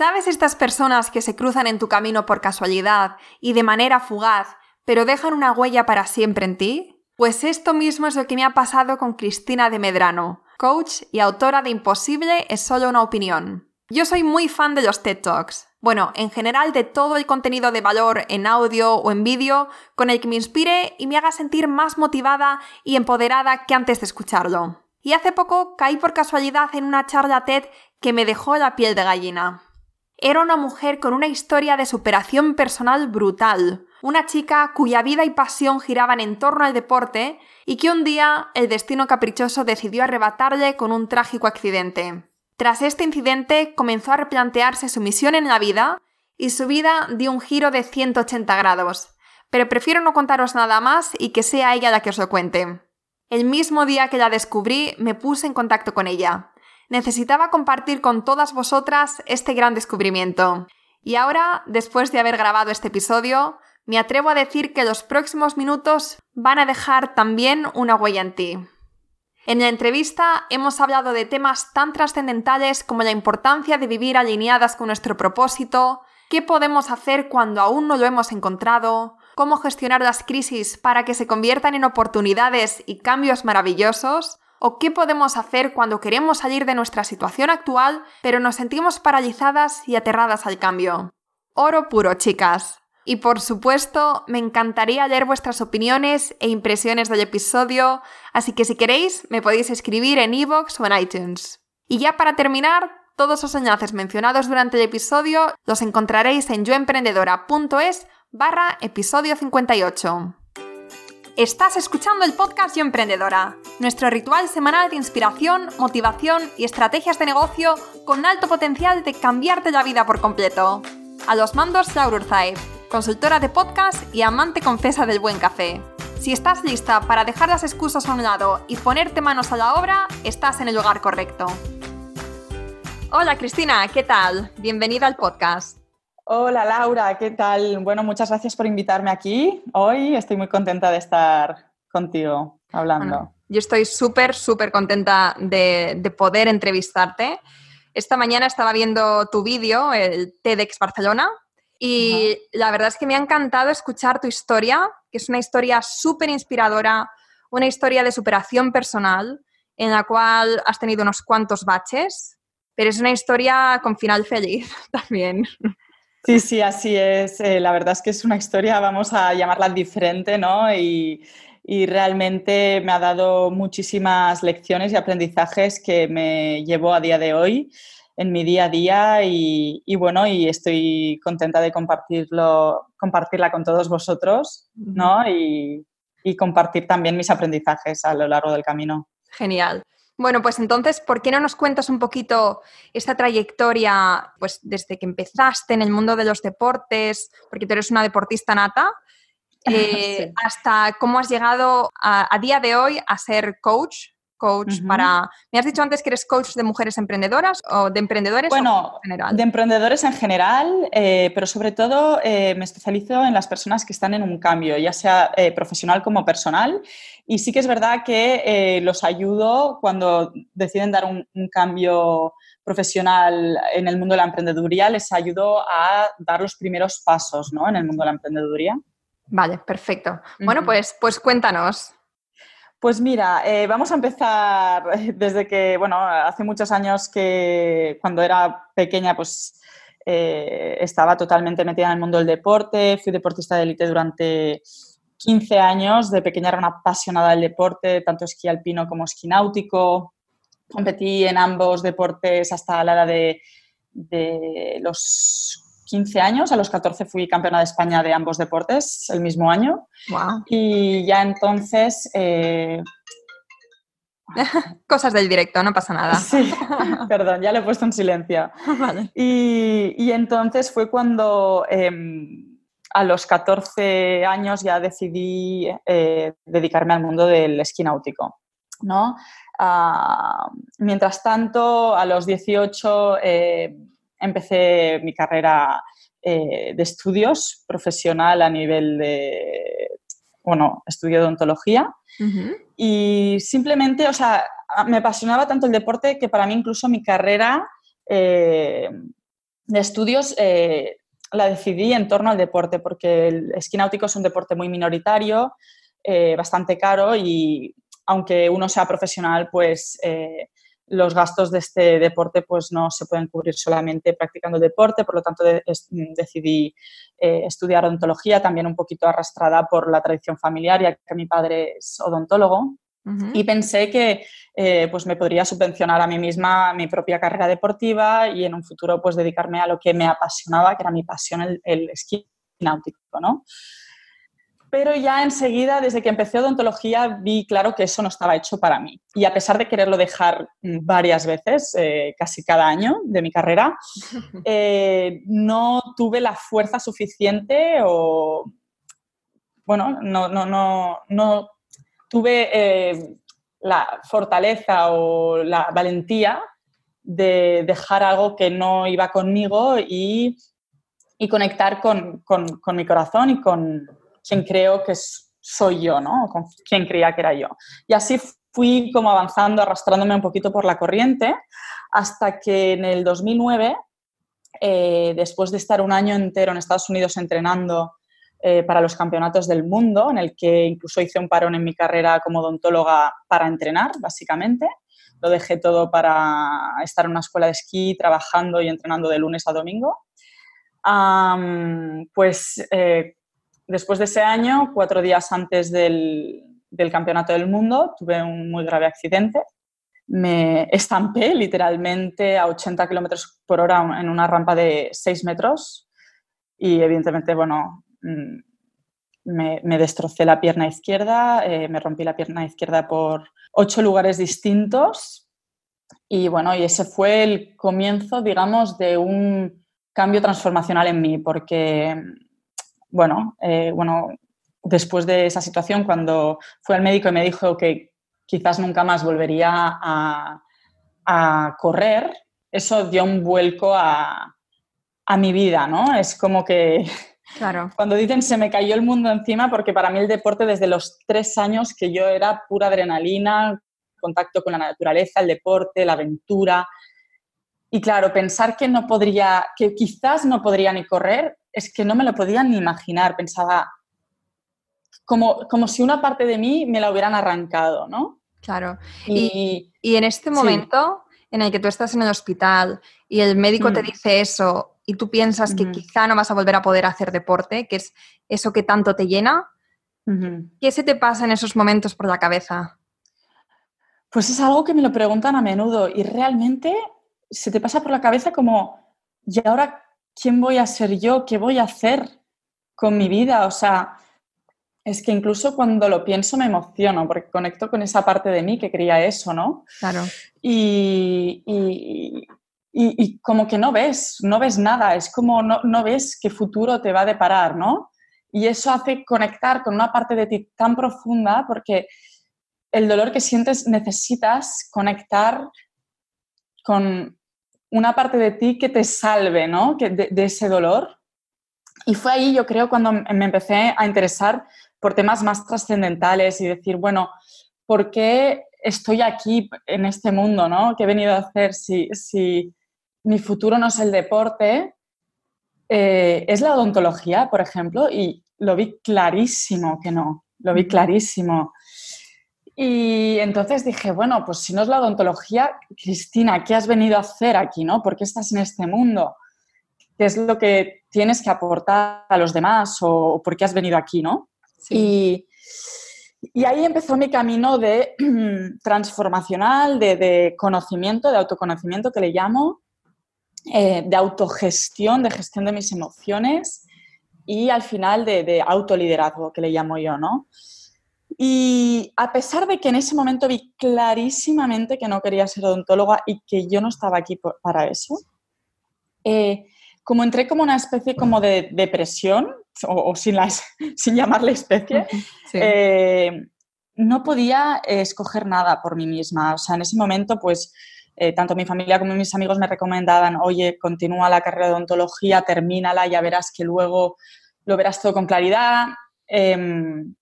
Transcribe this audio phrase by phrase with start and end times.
[0.00, 4.56] ¿Sabes estas personas que se cruzan en tu camino por casualidad y de manera fugaz,
[4.86, 7.04] pero dejan una huella para siempre en ti?
[7.16, 11.20] Pues esto mismo es lo que me ha pasado con Cristina de Medrano, coach y
[11.20, 13.68] autora de Imposible es solo una opinión.
[13.90, 15.68] Yo soy muy fan de los TED Talks.
[15.82, 20.08] Bueno, en general de todo el contenido de valor en audio o en vídeo con
[20.08, 24.06] el que me inspire y me haga sentir más motivada y empoderada que antes de
[24.06, 24.82] escucharlo.
[25.02, 27.64] Y hace poco caí por casualidad en una charla TED
[28.00, 29.66] que me dejó la piel de gallina.
[30.22, 35.30] Era una mujer con una historia de superación personal brutal, una chica cuya vida y
[35.30, 40.76] pasión giraban en torno al deporte y que un día el destino caprichoso decidió arrebatarle
[40.76, 42.22] con un trágico accidente.
[42.58, 46.02] Tras este incidente comenzó a replantearse su misión en la vida
[46.36, 49.16] y su vida dio un giro de 180 grados.
[49.48, 52.82] Pero prefiero no contaros nada más y que sea ella la que os lo cuente.
[53.30, 56.49] El mismo día que la descubrí me puse en contacto con ella
[56.90, 60.66] necesitaba compartir con todas vosotras este gran descubrimiento.
[61.02, 65.56] Y ahora, después de haber grabado este episodio, me atrevo a decir que los próximos
[65.56, 68.58] minutos van a dejar también una huella en ti.
[69.46, 74.76] En la entrevista hemos hablado de temas tan trascendentales como la importancia de vivir alineadas
[74.76, 80.22] con nuestro propósito, qué podemos hacer cuando aún no lo hemos encontrado, cómo gestionar las
[80.22, 86.00] crisis para que se conviertan en oportunidades y cambios maravillosos, o qué podemos hacer cuando
[86.00, 91.10] queremos salir de nuestra situación actual, pero nos sentimos paralizadas y aterradas al cambio.
[91.54, 92.78] Oro puro, chicas.
[93.04, 98.02] Y por supuesto, me encantaría leer vuestras opiniones e impresiones del episodio,
[98.34, 101.60] así que si queréis, me podéis escribir en iVoox o en iTunes.
[101.88, 108.06] Y ya para terminar, todos los enlaces mencionados durante el episodio los encontraréis en yoemprendedora.es
[108.30, 110.39] barra episodio 58.
[111.40, 117.24] Estás escuchando el podcast Yo Emprendedora, nuestro ritual semanal de inspiración, motivación y estrategias de
[117.24, 120.82] negocio con alto potencial de cambiarte la vida por completo.
[121.26, 122.58] A los mandos, Laura Urzaiz,
[122.90, 125.80] consultora de podcast y amante confesa del buen café.
[126.20, 129.72] Si estás lista para dejar las excusas a un lado y ponerte manos a la
[129.76, 131.46] obra, estás en el lugar correcto.
[133.12, 134.52] Hola Cristina, ¿qué tal?
[134.58, 135.79] Bienvenida al podcast.
[136.32, 137.80] Hola Laura, ¿qué tal?
[137.80, 140.14] Bueno, muchas gracias por invitarme aquí hoy.
[140.14, 143.34] Estoy muy contenta de estar contigo hablando.
[143.48, 147.40] yo estoy súper, súper contenta de, poder entrevistarte.
[147.94, 151.28] Esta mañana estaba viendo tu vídeo, el TEDx Barcelona,
[151.80, 155.82] y la verdad es que me ha encantado escuchar tu historia, que es una historia
[155.82, 157.10] súper inspiradora,
[157.50, 159.44] una historia de superación personal,
[159.76, 162.38] en la cual has tenido unos cuantos baches,
[162.76, 165.44] pero es una historia con final feliz también.
[166.24, 167.40] Sí, sí, así es.
[167.40, 170.72] Eh, la verdad es que es una historia, vamos a llamarla diferente, ¿no?
[170.74, 171.22] Y,
[171.86, 177.70] realmente me ha dado muchísimas lecciones y aprendizajes que me llevo a día de hoy
[178.16, 183.88] en mi día a día y, bueno, y estoy contenta de compartirlo, compartirla con todos
[183.88, 185.28] vosotros, ¿no?
[185.28, 185.86] Y,
[186.24, 189.08] y compartir también mis aprendizajes a lo largo del camino.
[189.30, 189.84] Genial.
[190.20, 192.60] Bueno, pues entonces, ¿por qué no nos cuentas un poquito
[192.92, 197.90] esta trayectoria, pues desde que empezaste en el mundo de los deportes, porque tú eres
[197.90, 198.92] una deportista nata,
[199.64, 204.08] eh, hasta cómo has llegado a, día de hoy a ser coach
[204.40, 205.30] coach para...
[205.52, 208.48] ¿Me has dicho antes que eres coach de mujeres emprendedoras o de emprendedores?
[208.48, 209.36] Bueno, en general?
[209.36, 213.92] de emprendedores en general, eh, pero sobre todo eh, me especializo en las personas que
[213.92, 216.80] están en un cambio, ya sea eh, profesional como personal.
[217.26, 222.34] Y sí que es verdad que los ayudo cuando deciden dar un, cambio
[222.64, 227.68] profesional en el mundo de la emprendeduría, les ayudo a dar los primeros pasos ¿no?
[227.68, 228.76] en el mundo de la emprendeduría.
[229.26, 230.20] Vale, perfecto.
[230.40, 231.94] Bueno, pues, pues cuéntanos.
[232.80, 238.68] Pues mira, eh, vamos a empezar desde que, bueno, hace muchos años que cuando era
[238.74, 239.60] pequeña, pues
[240.06, 244.62] eh, estaba totalmente metida en el mundo del deporte, fui deportista de élite durante
[245.18, 250.14] 15 años, de pequeña era una apasionada del deporte, tanto esquí alpino como esquí náutico,
[250.72, 253.42] competí en ambos deportes hasta la edad de,
[253.92, 259.20] de los 15 años, a los 14 fui campeona de España de ambos deportes el
[259.20, 259.88] mismo año.
[260.46, 262.08] Y ya entonces...
[262.14, 262.80] Eh,
[264.86, 266.14] Cosas del directo, no pasa nada.
[266.14, 266.54] Sí,
[267.08, 268.52] perdón, ya lo he puesto en silencio.
[269.14, 272.60] Y, entonces fue cuando em,
[272.94, 278.38] a los 14 años ya decidí eh, dedicarme al mundo del esquí náutico.
[278.82, 279.16] ¿no?
[279.58, 283.18] Ah, mientras tanto, a los 18
[284.20, 285.82] empecé mi carrera
[286.22, 289.88] eh, de estudios profesional a nivel de,
[290.42, 291.92] bueno, estudio odontología.
[292.76, 294.44] Y simplemente, o sea,
[294.86, 297.66] me apasionaba tanto el deporte que para mí incluso mi carrera
[298.08, 298.90] eh,
[299.72, 300.96] estudios eh,
[301.32, 305.54] la decidí en torno al deporte, porque el esquí náutico es un deporte muy minoritario,
[306.02, 307.74] eh, bastante caro y
[308.06, 309.96] aunque uno sea profesional, pues
[310.90, 315.14] los gastos de este deporte pues no se pueden cubrir solamente practicando el deporte, por
[315.14, 315.44] lo tanto
[316.16, 316.74] decidí
[317.16, 322.00] estudiar odontología, también un poquito arrastrada por la tradición familiar, ya que mi padre es
[322.00, 322.76] odontólogo.
[323.32, 328.28] Y pensé que eh, pues me podría subvencionar a mí misma mi propia carrera deportiva
[328.28, 331.40] y en un futuro pues dedicarme a lo que me apasionaba, que era mi pasión,
[331.40, 332.28] el, el esquí
[332.60, 333.44] náutico, ¿no?
[334.70, 338.78] Pero ya enseguida, desde que empecé odontología, vi claro que eso no estaba hecho para
[338.78, 339.00] mí.
[339.14, 343.76] Y a pesar de quererlo dejar varias veces, eh, casi cada año de mi carrera,
[344.44, 348.52] eh, no tuve la fuerza suficiente o,
[349.64, 351.48] bueno, no, no, no, no
[352.08, 353.16] tuve eh,
[353.60, 356.40] la fortaleza o la valentía
[357.02, 360.36] de dejar algo que no iba conmigo y,
[361.28, 362.22] conectar con,
[362.72, 363.86] mi corazón y con
[364.26, 364.94] quien creo que
[365.40, 366.28] soy yo, ¿no?
[366.30, 367.48] Con quien creía que era yo.
[367.86, 368.20] Y así
[368.52, 371.34] fui como avanzando, arrastrándome un poquito por la corriente,
[371.92, 373.76] hasta que en el 2009,
[374.60, 377.92] eh, después de estar un año entero en Estados Unidos entrenando
[378.42, 381.74] eh, para los campeonatos del mundo, en el que incluso hice un parón en mi
[381.74, 384.66] carrera como odontóloga para entrenar, básicamente.
[385.20, 389.46] Lo dejé todo para estar en una escuela de esquí, trabajando y entrenando de lunes
[389.46, 389.98] a domingo.
[392.14, 393.16] pues eh,
[393.70, 398.64] después de ese año, cuatro días antes del, del campeonato del mundo, tuve un muy
[398.64, 399.42] grave accidente.
[400.06, 405.88] Me estampé literalmente a 80 kilómetros por hora en una rampa de 6 metros
[406.58, 408.42] y evidentemente, bueno, Mm,
[409.24, 415.28] me, destrocé la pierna izquierda, eh, me rompí la pierna izquierda por ocho lugares distintos.
[416.08, 422.02] Y bueno, y ese fue el comienzo, digamos, de un cambio transformacional en mí, porque,
[422.90, 424.08] bueno, eh, bueno,
[424.62, 427.90] después de esa situación, cuando fue al médico y me dijo que
[428.26, 430.42] quizás nunca más volvería a,
[431.04, 432.12] a correr,
[432.52, 434.36] eso dio un vuelco a,
[435.06, 435.94] a mi vida, ¿no?
[435.94, 436.84] Es como que
[437.36, 437.70] Claro.
[437.76, 440.98] Cuando dicen se me cayó el mundo encima, porque para mí el deporte desde los
[441.06, 443.60] tres años que yo era pura adrenalina,
[444.00, 446.66] contacto con la naturaleza, el deporte, la aventura.
[447.70, 451.94] Y claro, pensar que no podría, que quizás no podría ni correr, es que no
[451.94, 453.16] me lo podía ni imaginar.
[453.16, 453.70] Pensaba
[455.04, 458.20] como, como si una parte de mí me la hubieran arrancado, ¿no?
[458.40, 458.78] Claro.
[459.06, 463.72] Y, en este momento en el que tú estás en el hospital y el médico
[463.72, 463.86] te mm.
[463.86, 467.68] dice eso y tú piensas que quizá no vas a volver a poder hacer deporte,
[467.68, 467.94] que es
[468.28, 469.48] eso que tanto te llena,
[470.60, 472.78] ¿qué se te pasa en esos momentos por la cabeza?
[474.10, 476.74] Pues es algo que me lo preguntan a menudo y realmente
[477.30, 478.92] se te pasa por la cabeza como,
[479.24, 479.84] ¿y ahora
[480.14, 481.24] quién voy a ser yo?
[481.24, 482.20] ¿Qué voy a hacer
[482.74, 483.46] con mi vida?
[483.46, 483.96] O sea,
[484.84, 488.58] es que incluso cuando lo pienso me emociono porque conecto con esa parte de mí
[488.58, 489.64] que quería eso, ¿no?
[489.78, 490.04] Claro.
[490.40, 491.42] y,
[492.72, 496.80] y, como que no ves, no ves nada, es como no, no, ves qué futuro
[496.80, 497.90] te va a deparar, ¿no?
[498.32, 501.88] Y eso hace conectar con una parte de ti tan profunda porque
[502.72, 505.48] el dolor que sientes necesitas conectar
[506.62, 507.18] con
[507.70, 509.76] una parte de ti que te salve, ¿no?
[509.76, 510.98] Que de, de ese dolor.
[511.86, 514.44] Y fue ahí, yo creo, cuando me empecé a interesar
[514.78, 517.10] por temas más trascendentales y decir, bueno,
[517.66, 520.74] ¿por qué estoy aquí en este mundo, ¿no?
[520.76, 522.54] ¿Qué he venido a hacer si, si
[523.04, 524.74] mi futuro no es el deporte,
[525.68, 531.52] eh, es la odontología, por ejemplo, y lo vi clarísimo que no, lo vi clarísimo.
[532.56, 537.00] Y entonces dije, bueno, pues si no es la odontología, Cristina, ¿qué has venido a
[537.00, 537.82] hacer aquí, no?
[537.82, 539.16] ¿Por qué estás en este mundo?
[539.96, 543.76] ¿Qué es lo que tienes que aportar a los demás o por qué has venido
[543.76, 544.28] aquí, no?
[544.68, 545.26] Y,
[546.34, 547.94] y, ahí empezó mi camino de
[548.62, 552.60] transformacional, de, de, conocimiento, de autoconocimiento que le llamo,
[553.46, 556.66] eh, de autogestión, de gestión de mis emociones
[557.24, 560.26] y al final de, autoliderazgo, que le llamo yo, ¿no?
[561.22, 566.00] Y a pesar de que en ese momento vi clarísimamente que no quería ser odontóloga
[566.06, 567.98] y que yo no estaba aquí para eso,
[569.04, 569.44] eh,
[569.84, 572.34] como entré como una especie como de depresión,
[572.66, 573.18] o, sin,
[573.76, 574.86] sin llamarle especie,
[575.34, 576.22] eh,
[576.76, 579.34] no podía escoger nada por mí misma.
[579.34, 580.54] O sea, en ese momento, pues
[580.96, 585.20] eh, tanto mi familia como mis amigos me recomendaban, oye, continúa la carrera de odontología,
[585.20, 586.96] termínala, ya verás que luego
[587.44, 588.68] lo verás todo con claridad.
[589.06, 589.94] Em,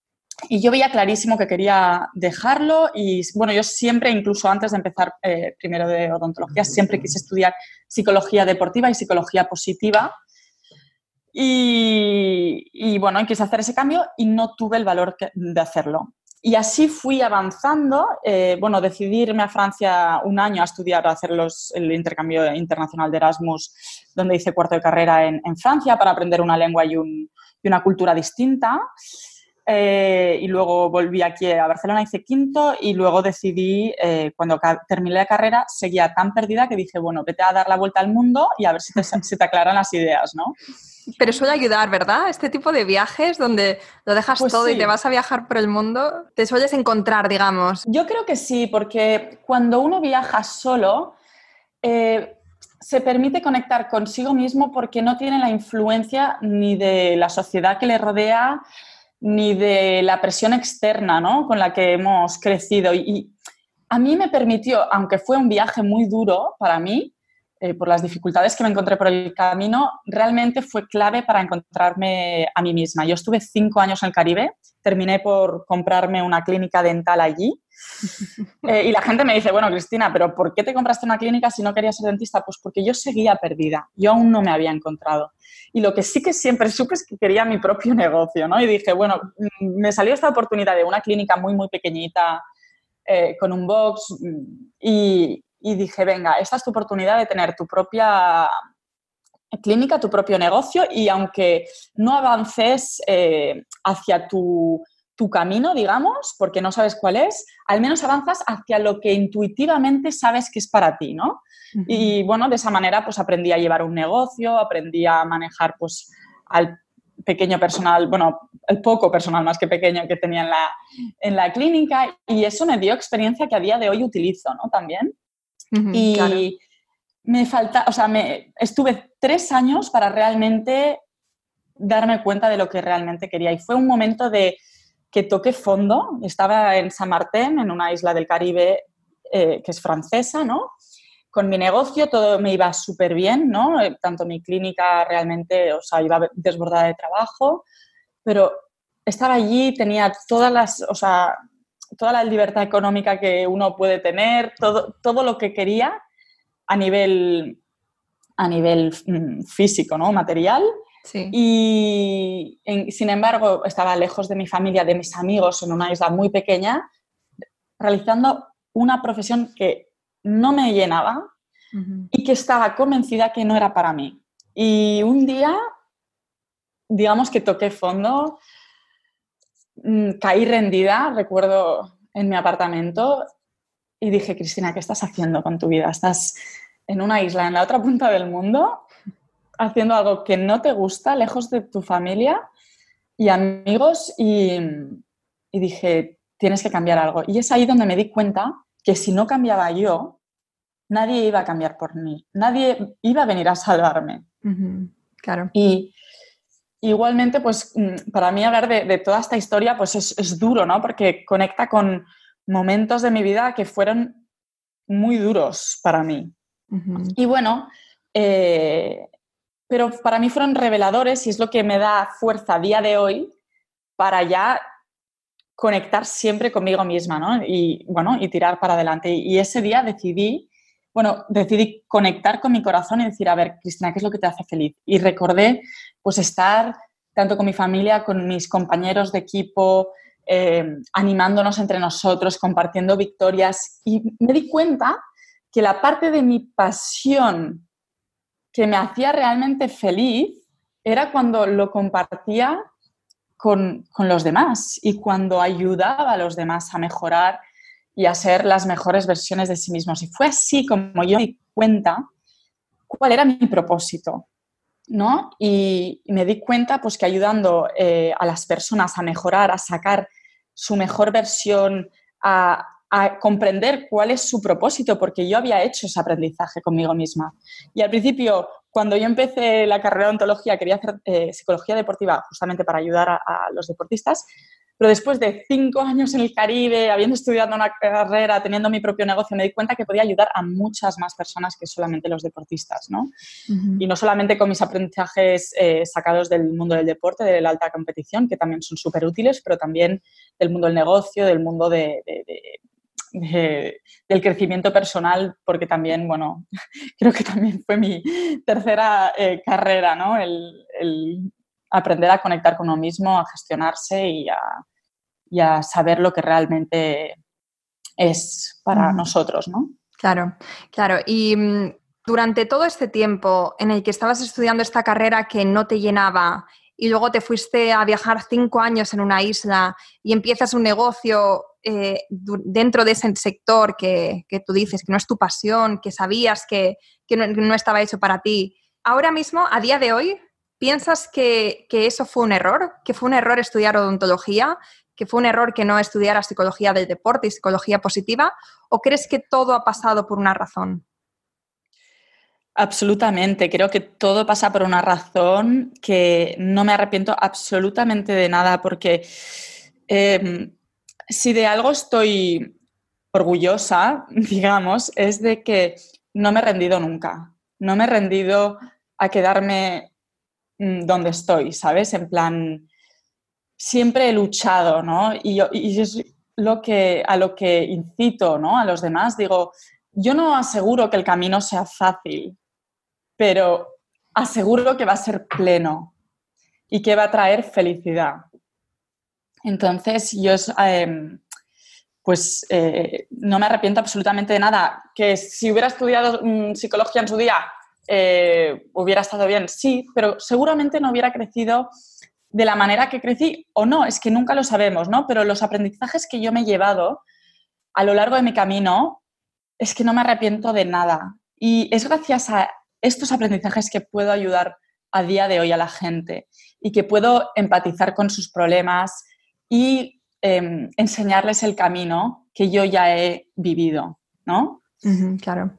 [0.49, 5.15] y yo veía clarísimo que quería dejarlo y bueno, yo siempre, incluso antes de empezar
[5.23, 7.55] eh, primero de odontología, siempre quise estudiar
[7.89, 10.15] psicología deportiva y psicología positiva.
[11.33, 16.15] Y, y bueno, quise hacer ese cambio y no tuve el valor de hacerlo.
[16.41, 18.07] Y así fui avanzando.
[18.23, 22.55] Eh, bueno, decidí irme a Francia un año a estudiar, a hacer los, el intercambio
[22.55, 23.75] internacional de Erasmus,
[24.15, 27.29] donde hice cuarto de carrera en, en Francia para aprender una lengua y, un,
[27.63, 28.81] y una cultura distinta.
[29.71, 34.59] Eh, y luego volví aquí a Barcelona, hice quinto y luego decidí, eh, cuando
[34.89, 38.09] terminé la carrera, seguía tan perdida que dije, bueno, vete a dar la vuelta al
[38.09, 40.55] mundo y a ver si te, se te aclaran las ideas, ¿no?
[41.19, 42.31] Pero suele ayudar, ¿verdad?
[42.31, 45.59] Este tipo de viajes donde lo dejas Pues todo y te vas a viajar por
[45.59, 47.85] el mundo, te sueles encontrar, digamos.
[47.87, 51.15] Yo creo que sí, porque cuando uno viaja solo,
[51.83, 52.39] eh,
[52.81, 57.87] se permite conectar consigo mismo porque no tiene la influencia ni de la sociedad que
[57.87, 58.63] le rodea,
[59.21, 61.47] ni de la presión externa ¿no?
[61.47, 62.95] con la que hemos crecido.
[62.95, 63.33] Y, y
[63.89, 67.15] a mí me permitió, aunque fue un viaje muy duro para mí,
[67.61, 72.47] eh, por las dificultades que me encontré por el camino, realmente fue clave para encontrarme
[72.55, 73.05] a mí misma.
[73.05, 77.61] Yo estuve cinco años en el Caribe, terminé por comprarme una clínica dental allí.
[78.65, 81.51] Eh, y la gente me dice, bueno, Cristina, pero ¿por qué te compraste una clínica
[81.51, 82.43] si no querías ser dentista?
[82.45, 85.31] Pues porque yo seguía perdida, yo aún no me había encontrado.
[85.73, 88.61] Y lo que sí que siempre supe es que quería mi propio negocio, ¿no?
[88.61, 92.43] Y dije, bueno, mm, me salió esta oportunidad de una clínica muy, muy pequeñita,
[93.07, 97.55] eh, con un box, mm, y, y dije, venga, esta es tu oportunidad de tener
[97.57, 98.49] tu propia
[99.63, 104.83] clínica, tu propio negocio y aunque no avances eh, hacia tu,
[105.17, 110.13] tu, camino, digamos, porque no sabes cuál es, al menos avanzas hacia lo que intuitivamente
[110.13, 111.41] sabes que es para ti, ¿no?
[111.75, 111.85] Uh -huh.
[111.89, 116.11] Y bueno, de esa manera pues aprendí a llevar un negocio, aprendí a manejar pues
[116.47, 116.79] al
[117.25, 120.71] pequeño personal, bueno, el poco personal más que pequeño que tenía en la,
[121.21, 124.71] en la clínica y eso me dio experiencia que a día de hoy utilizo, ¿no?
[124.71, 125.13] También.
[125.71, 126.37] Uh -huh, y claro.
[127.25, 131.01] me falta, o sea, me, estuve tres años para realmente
[131.75, 133.53] darme cuenta de lo que realmente quería.
[133.53, 134.59] Y fue un momento de
[135.11, 136.19] que toqué fondo.
[136.23, 138.85] Estaba en San Martín, en una isla del Caribe
[139.31, 140.73] eh, que es francesa, ¿no?
[141.31, 143.81] Con mi negocio todo me iba súper bien, ¿no?
[143.81, 147.65] Eh, tanto mi clínica realmente, o sea, iba desbordada de trabajo,
[148.23, 148.53] pero
[149.05, 151.37] estaba allí, tenía todas las, o sea,
[151.97, 156.01] toda la libertad económica que uno puede tener, todo, todo lo que quería
[156.67, 157.63] a nivel,
[158.37, 160.13] a nivel mm, físico, ¿no?
[160.13, 160.63] material.
[161.05, 161.31] Sí.
[161.33, 166.11] Y en, sin embargo, estaba lejos de mi familia, de mis amigos, en una isla
[166.11, 166.91] muy pequeña,
[167.79, 169.89] realizando una profesión que
[170.25, 171.25] no me llenaba
[171.73, 172.09] uh -huh.
[172.13, 174.23] y que estaba convencida que no era para mí.
[174.55, 175.57] Y un día,
[176.89, 178.39] digamos que toqué fondo,
[180.21, 183.25] caí rendida, recuerdo, en mi apartamento
[184.01, 185.91] y dije, Cristina, ¿qué estás haciendo con tu vida?
[185.91, 186.35] Estás
[186.87, 188.81] en una isla en la otra punta del mundo
[189.59, 192.49] haciendo algo que no te gusta, lejos de tu familia
[193.17, 194.57] y amigos y,
[195.51, 197.25] y, dije, tienes que cambiar algo.
[197.27, 198.55] Y es ahí donde me di cuenta
[198.85, 200.21] que si no cambiaba yo,
[200.89, 204.25] nadie iba a cambiar por mí, nadie iba a venir a salvarme.
[204.45, 204.93] Uh -huh.
[205.21, 205.51] Claro.
[205.53, 205.93] Y
[206.81, 207.75] igualmente, pues
[208.13, 210.81] para mí hablar de, de toda esta historia pues es, es duro, ¿no?
[210.81, 212.07] Porque conecta con
[212.47, 214.29] momentos de mi vida que fueron
[214.87, 216.33] muy duros para mí.
[216.71, 217.13] Uh -huh.
[217.17, 217.69] Y bueno,
[218.15, 219.09] eh,
[219.69, 222.97] pero para mí fueron reveladores y es lo que me da fuerza a día de
[222.97, 223.33] hoy
[223.97, 224.61] para ya
[225.55, 227.45] conectar siempre conmigo misma, ¿no?
[227.45, 229.11] Y bueno, y tirar para adelante.
[229.11, 230.48] Y ese día decidí,
[230.99, 234.19] bueno, decidí conectar con mi corazón y decir, a ver, Cristina, ¿qué es lo que
[234.19, 234.75] te hace feliz?
[234.85, 235.63] Y recordé,
[236.03, 236.75] pues, estar
[237.15, 239.93] tanto con mi familia, con mis compañeros de equipo,
[240.27, 243.81] eh, animándonos entre nosotros, compartiendo victorias.
[243.85, 245.01] Y me di cuenta
[245.53, 247.69] que la parte de mi pasión
[248.53, 250.49] que me hacía realmente feliz
[250.83, 252.61] era cuando lo compartía
[253.37, 257.39] con, con, los demás y cuando ayudaba a los demás a mejorar
[257.99, 260.05] y a ser las mejores versiones de sí mismos.
[260.05, 262.09] Y fue así como yo me di cuenta
[262.87, 264.29] cuál era mi propósito,
[264.87, 265.31] ¿no?
[265.41, 270.09] Y, me di cuenta pues que ayudando eh, a las personas a mejorar, a sacar
[270.55, 271.91] su mejor versión,
[272.23, 272.65] a,
[273.21, 277.35] comprender cuál es su propósito, porque yo había hecho ese aprendizaje conmigo misma.
[277.75, 282.25] Y al principio, cuando yo empecé la carrera de ontología, quería hacer eh, psicología deportiva
[282.29, 284.25] justamente para ayudar a, los deportistas,
[284.79, 289.05] pero después de cinco años en el Caribe, habiendo estudiado una carrera, teniendo mi propio
[289.05, 292.87] negocio, me di cuenta que podía ayudar a muchas más personas que solamente los deportistas,
[292.89, 293.11] ¿no?
[293.79, 297.71] Y no solamente con mis aprendizajes eh, sacados del mundo del deporte, de la alta
[297.71, 300.01] competición, que también son súper útiles, pero también
[300.39, 302.03] del mundo del negocio, del mundo de,
[303.13, 306.47] del crecimiento personal, porque también, bueno,
[306.99, 308.03] creo que también fue mi
[308.47, 310.17] tercera eh, carrera, ¿no?
[310.17, 311.33] El,
[311.71, 317.15] aprender a conectar con uno mismo, a gestionarse y a, saber lo que realmente
[317.97, 319.69] es para nosotros, ¿no?
[319.99, 320.37] Claro,
[320.71, 321.01] claro.
[321.05, 321.75] Y mm,
[322.07, 326.47] durante todo este tiempo en el que estabas estudiando esta carrera que no te llenaba
[326.81, 331.45] y luego te fuiste a viajar cinco años en una isla y empiezas un negocio
[331.63, 336.47] eh, dentro de ese sector que, tú dices que no es tu pasión, que sabías
[336.49, 336.77] que,
[337.11, 340.21] no, estaba hecho para ti, ahora mismo, a día de hoy,
[340.59, 342.75] ¿piensas que, eso fue un error?
[342.85, 344.59] ¿Que fue un error estudiar odontología?
[344.95, 348.35] ¿Que fue un error que no estudiara psicología del deporte y psicología positiva?
[348.69, 350.85] ¿O crees que todo ha pasado por una razón?
[352.55, 358.61] Absolutamente, creo que todo pasa por una razón que no me arrepiento absolutamente de nada
[358.61, 359.07] porque
[359.87, 360.57] em,
[361.09, 362.59] si de algo estoy
[363.13, 365.77] orgullosa, digamos, es de que
[366.15, 368.59] no me he rendido nunca, no me he rendido
[368.99, 369.88] a quedarme
[370.59, 371.95] donde estoy, ¿sabes?
[371.95, 372.69] En plan,
[373.57, 375.15] siempre he luchado, ¿no?
[375.23, 376.03] Y, y es
[376.37, 378.59] lo que, a lo que incito, ¿no?
[378.59, 379.53] A los demás, digo,
[379.93, 382.37] yo no aseguro que el camino sea fácil,
[383.17, 383.67] pero
[384.15, 385.95] aseguro que va a ser pleno
[386.69, 388.17] y que va a traer felicidad.
[389.43, 391.19] Entonces, yo em,
[392.03, 394.83] pues eh, no me arrepiento absolutamente de nada.
[394.95, 397.35] Que si hubiera estudiado mm, psicología en su día,
[397.89, 401.71] eh, hubiera estado bien, sí, pero seguramente no hubiera crecido
[402.31, 405.07] de la manera que crecí o no, es que nunca lo sabemos, ¿no?
[405.07, 407.01] Pero los aprendizajes que yo me he llevado
[407.73, 409.03] a lo largo de mi camino
[409.59, 411.17] es que no me arrepiento de nada.
[411.39, 412.51] Y es gracias a
[412.83, 414.57] estos aprendizajes que puedo ayudar
[414.93, 416.29] a día de hoy a la gente
[416.61, 419.05] y que puedo empatizar con sus problemas
[419.49, 424.63] y em, enseñarles el camino que yo ya he vivido, ¿no?
[425.23, 425.59] claro.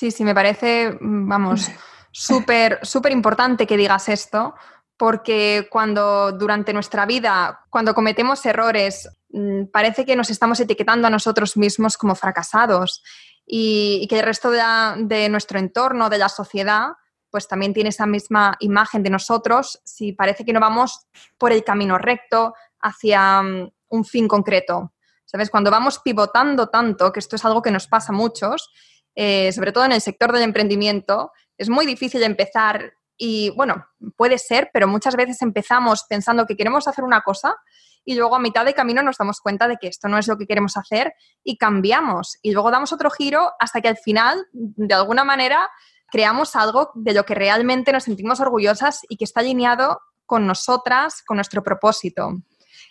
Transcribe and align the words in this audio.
Sí, 0.00 0.10
sí, 0.10 0.24
me 0.24 0.34
parece, 0.34 0.96
vamos, 0.98 1.70
súper, 2.10 2.78
súper 2.80 3.12
importante 3.12 3.66
que 3.66 3.76
digas 3.76 4.08
esto, 4.08 4.54
porque 4.96 5.68
cuando 5.70 6.32
durante 6.32 6.72
nuestra 6.72 7.04
vida, 7.04 7.66
cuando 7.68 7.92
cometemos 7.92 8.46
errores, 8.46 9.10
mm, 9.28 9.64
parece 9.66 10.06
que 10.06 10.16
nos 10.16 10.30
estamos 10.30 10.58
etiquetando 10.58 11.06
a 11.06 11.10
nosotros 11.10 11.54
mismos 11.58 11.98
como 11.98 12.14
fracasados 12.14 13.02
y, 13.44 14.06
que 14.08 14.20
el 14.20 14.24
resto 14.24 14.50
de, 14.50 15.28
nuestro 15.28 15.58
entorno, 15.58 16.08
de 16.08 16.16
la 16.16 16.30
sociedad, 16.30 16.92
pues 17.28 17.46
también 17.46 17.74
tiene 17.74 17.90
esa 17.90 18.06
misma 18.06 18.56
imagen 18.60 19.02
de 19.02 19.10
nosotros 19.10 19.82
si 19.84 20.12
parece 20.14 20.46
que 20.46 20.54
no 20.54 20.60
vamos 20.60 21.08
por 21.36 21.52
el 21.52 21.62
camino 21.62 21.98
recto 21.98 22.54
hacia 22.80 23.42
mm, 23.42 23.70
un 23.90 24.04
fin 24.06 24.26
concreto. 24.26 24.94
¿Sabes? 25.26 25.50
Cuando 25.50 25.70
vamos 25.70 25.98
pivotando 25.98 26.70
tanto, 26.70 27.12
que 27.12 27.20
esto 27.20 27.36
es 27.36 27.44
algo 27.44 27.60
que 27.60 27.70
nos 27.70 27.86
pasa 27.86 28.12
a 28.12 28.16
muchos, 28.16 28.70
eh, 29.14 29.52
sobre 29.52 29.72
todo 29.72 29.84
en 29.84 29.92
el 29.92 30.00
sector 30.00 30.32
del 30.32 30.42
emprendimiento, 30.42 31.32
es 31.58 31.68
muy 31.68 31.86
difícil 31.86 32.22
empezar 32.22 32.94
y, 33.16 33.50
bueno, 33.50 33.86
puede 34.16 34.38
ser, 34.38 34.70
pero 34.72 34.88
muchas 34.88 35.14
veces 35.14 35.42
empezamos 35.42 36.04
pensando 36.08 36.46
que 36.46 36.56
queremos 36.56 36.88
hacer 36.88 37.04
una 37.04 37.20
cosa 37.20 37.56
y 38.04 38.14
luego 38.14 38.34
a 38.34 38.38
mitad 38.38 38.64
de 38.64 38.72
camino 38.72 39.02
nos 39.02 39.18
damos 39.18 39.40
cuenta 39.40 39.68
de 39.68 39.76
que 39.76 39.88
esto 39.88 40.08
no 40.08 40.16
es 40.16 40.26
lo 40.26 40.38
que 40.38 40.46
queremos 40.46 40.76
hacer 40.76 41.12
y 41.44 41.58
cambiamos 41.58 42.38
y 42.40 42.52
luego 42.52 42.70
damos 42.70 42.92
otro 42.92 43.10
giro 43.10 43.52
hasta 43.58 43.80
que 43.82 43.88
al 43.88 43.98
final, 43.98 44.46
de 44.52 44.94
alguna 44.94 45.24
manera, 45.24 45.68
creamos 46.10 46.56
algo 46.56 46.90
de 46.94 47.12
lo 47.12 47.24
que 47.24 47.34
realmente 47.34 47.92
nos 47.92 48.04
sentimos 48.04 48.40
orgullosas 48.40 49.02
y 49.08 49.16
que 49.16 49.24
está 49.24 49.40
alineado 49.40 50.00
con 50.24 50.46
nosotras, 50.46 51.22
con 51.26 51.36
nuestro 51.36 51.62
propósito. 51.62 52.30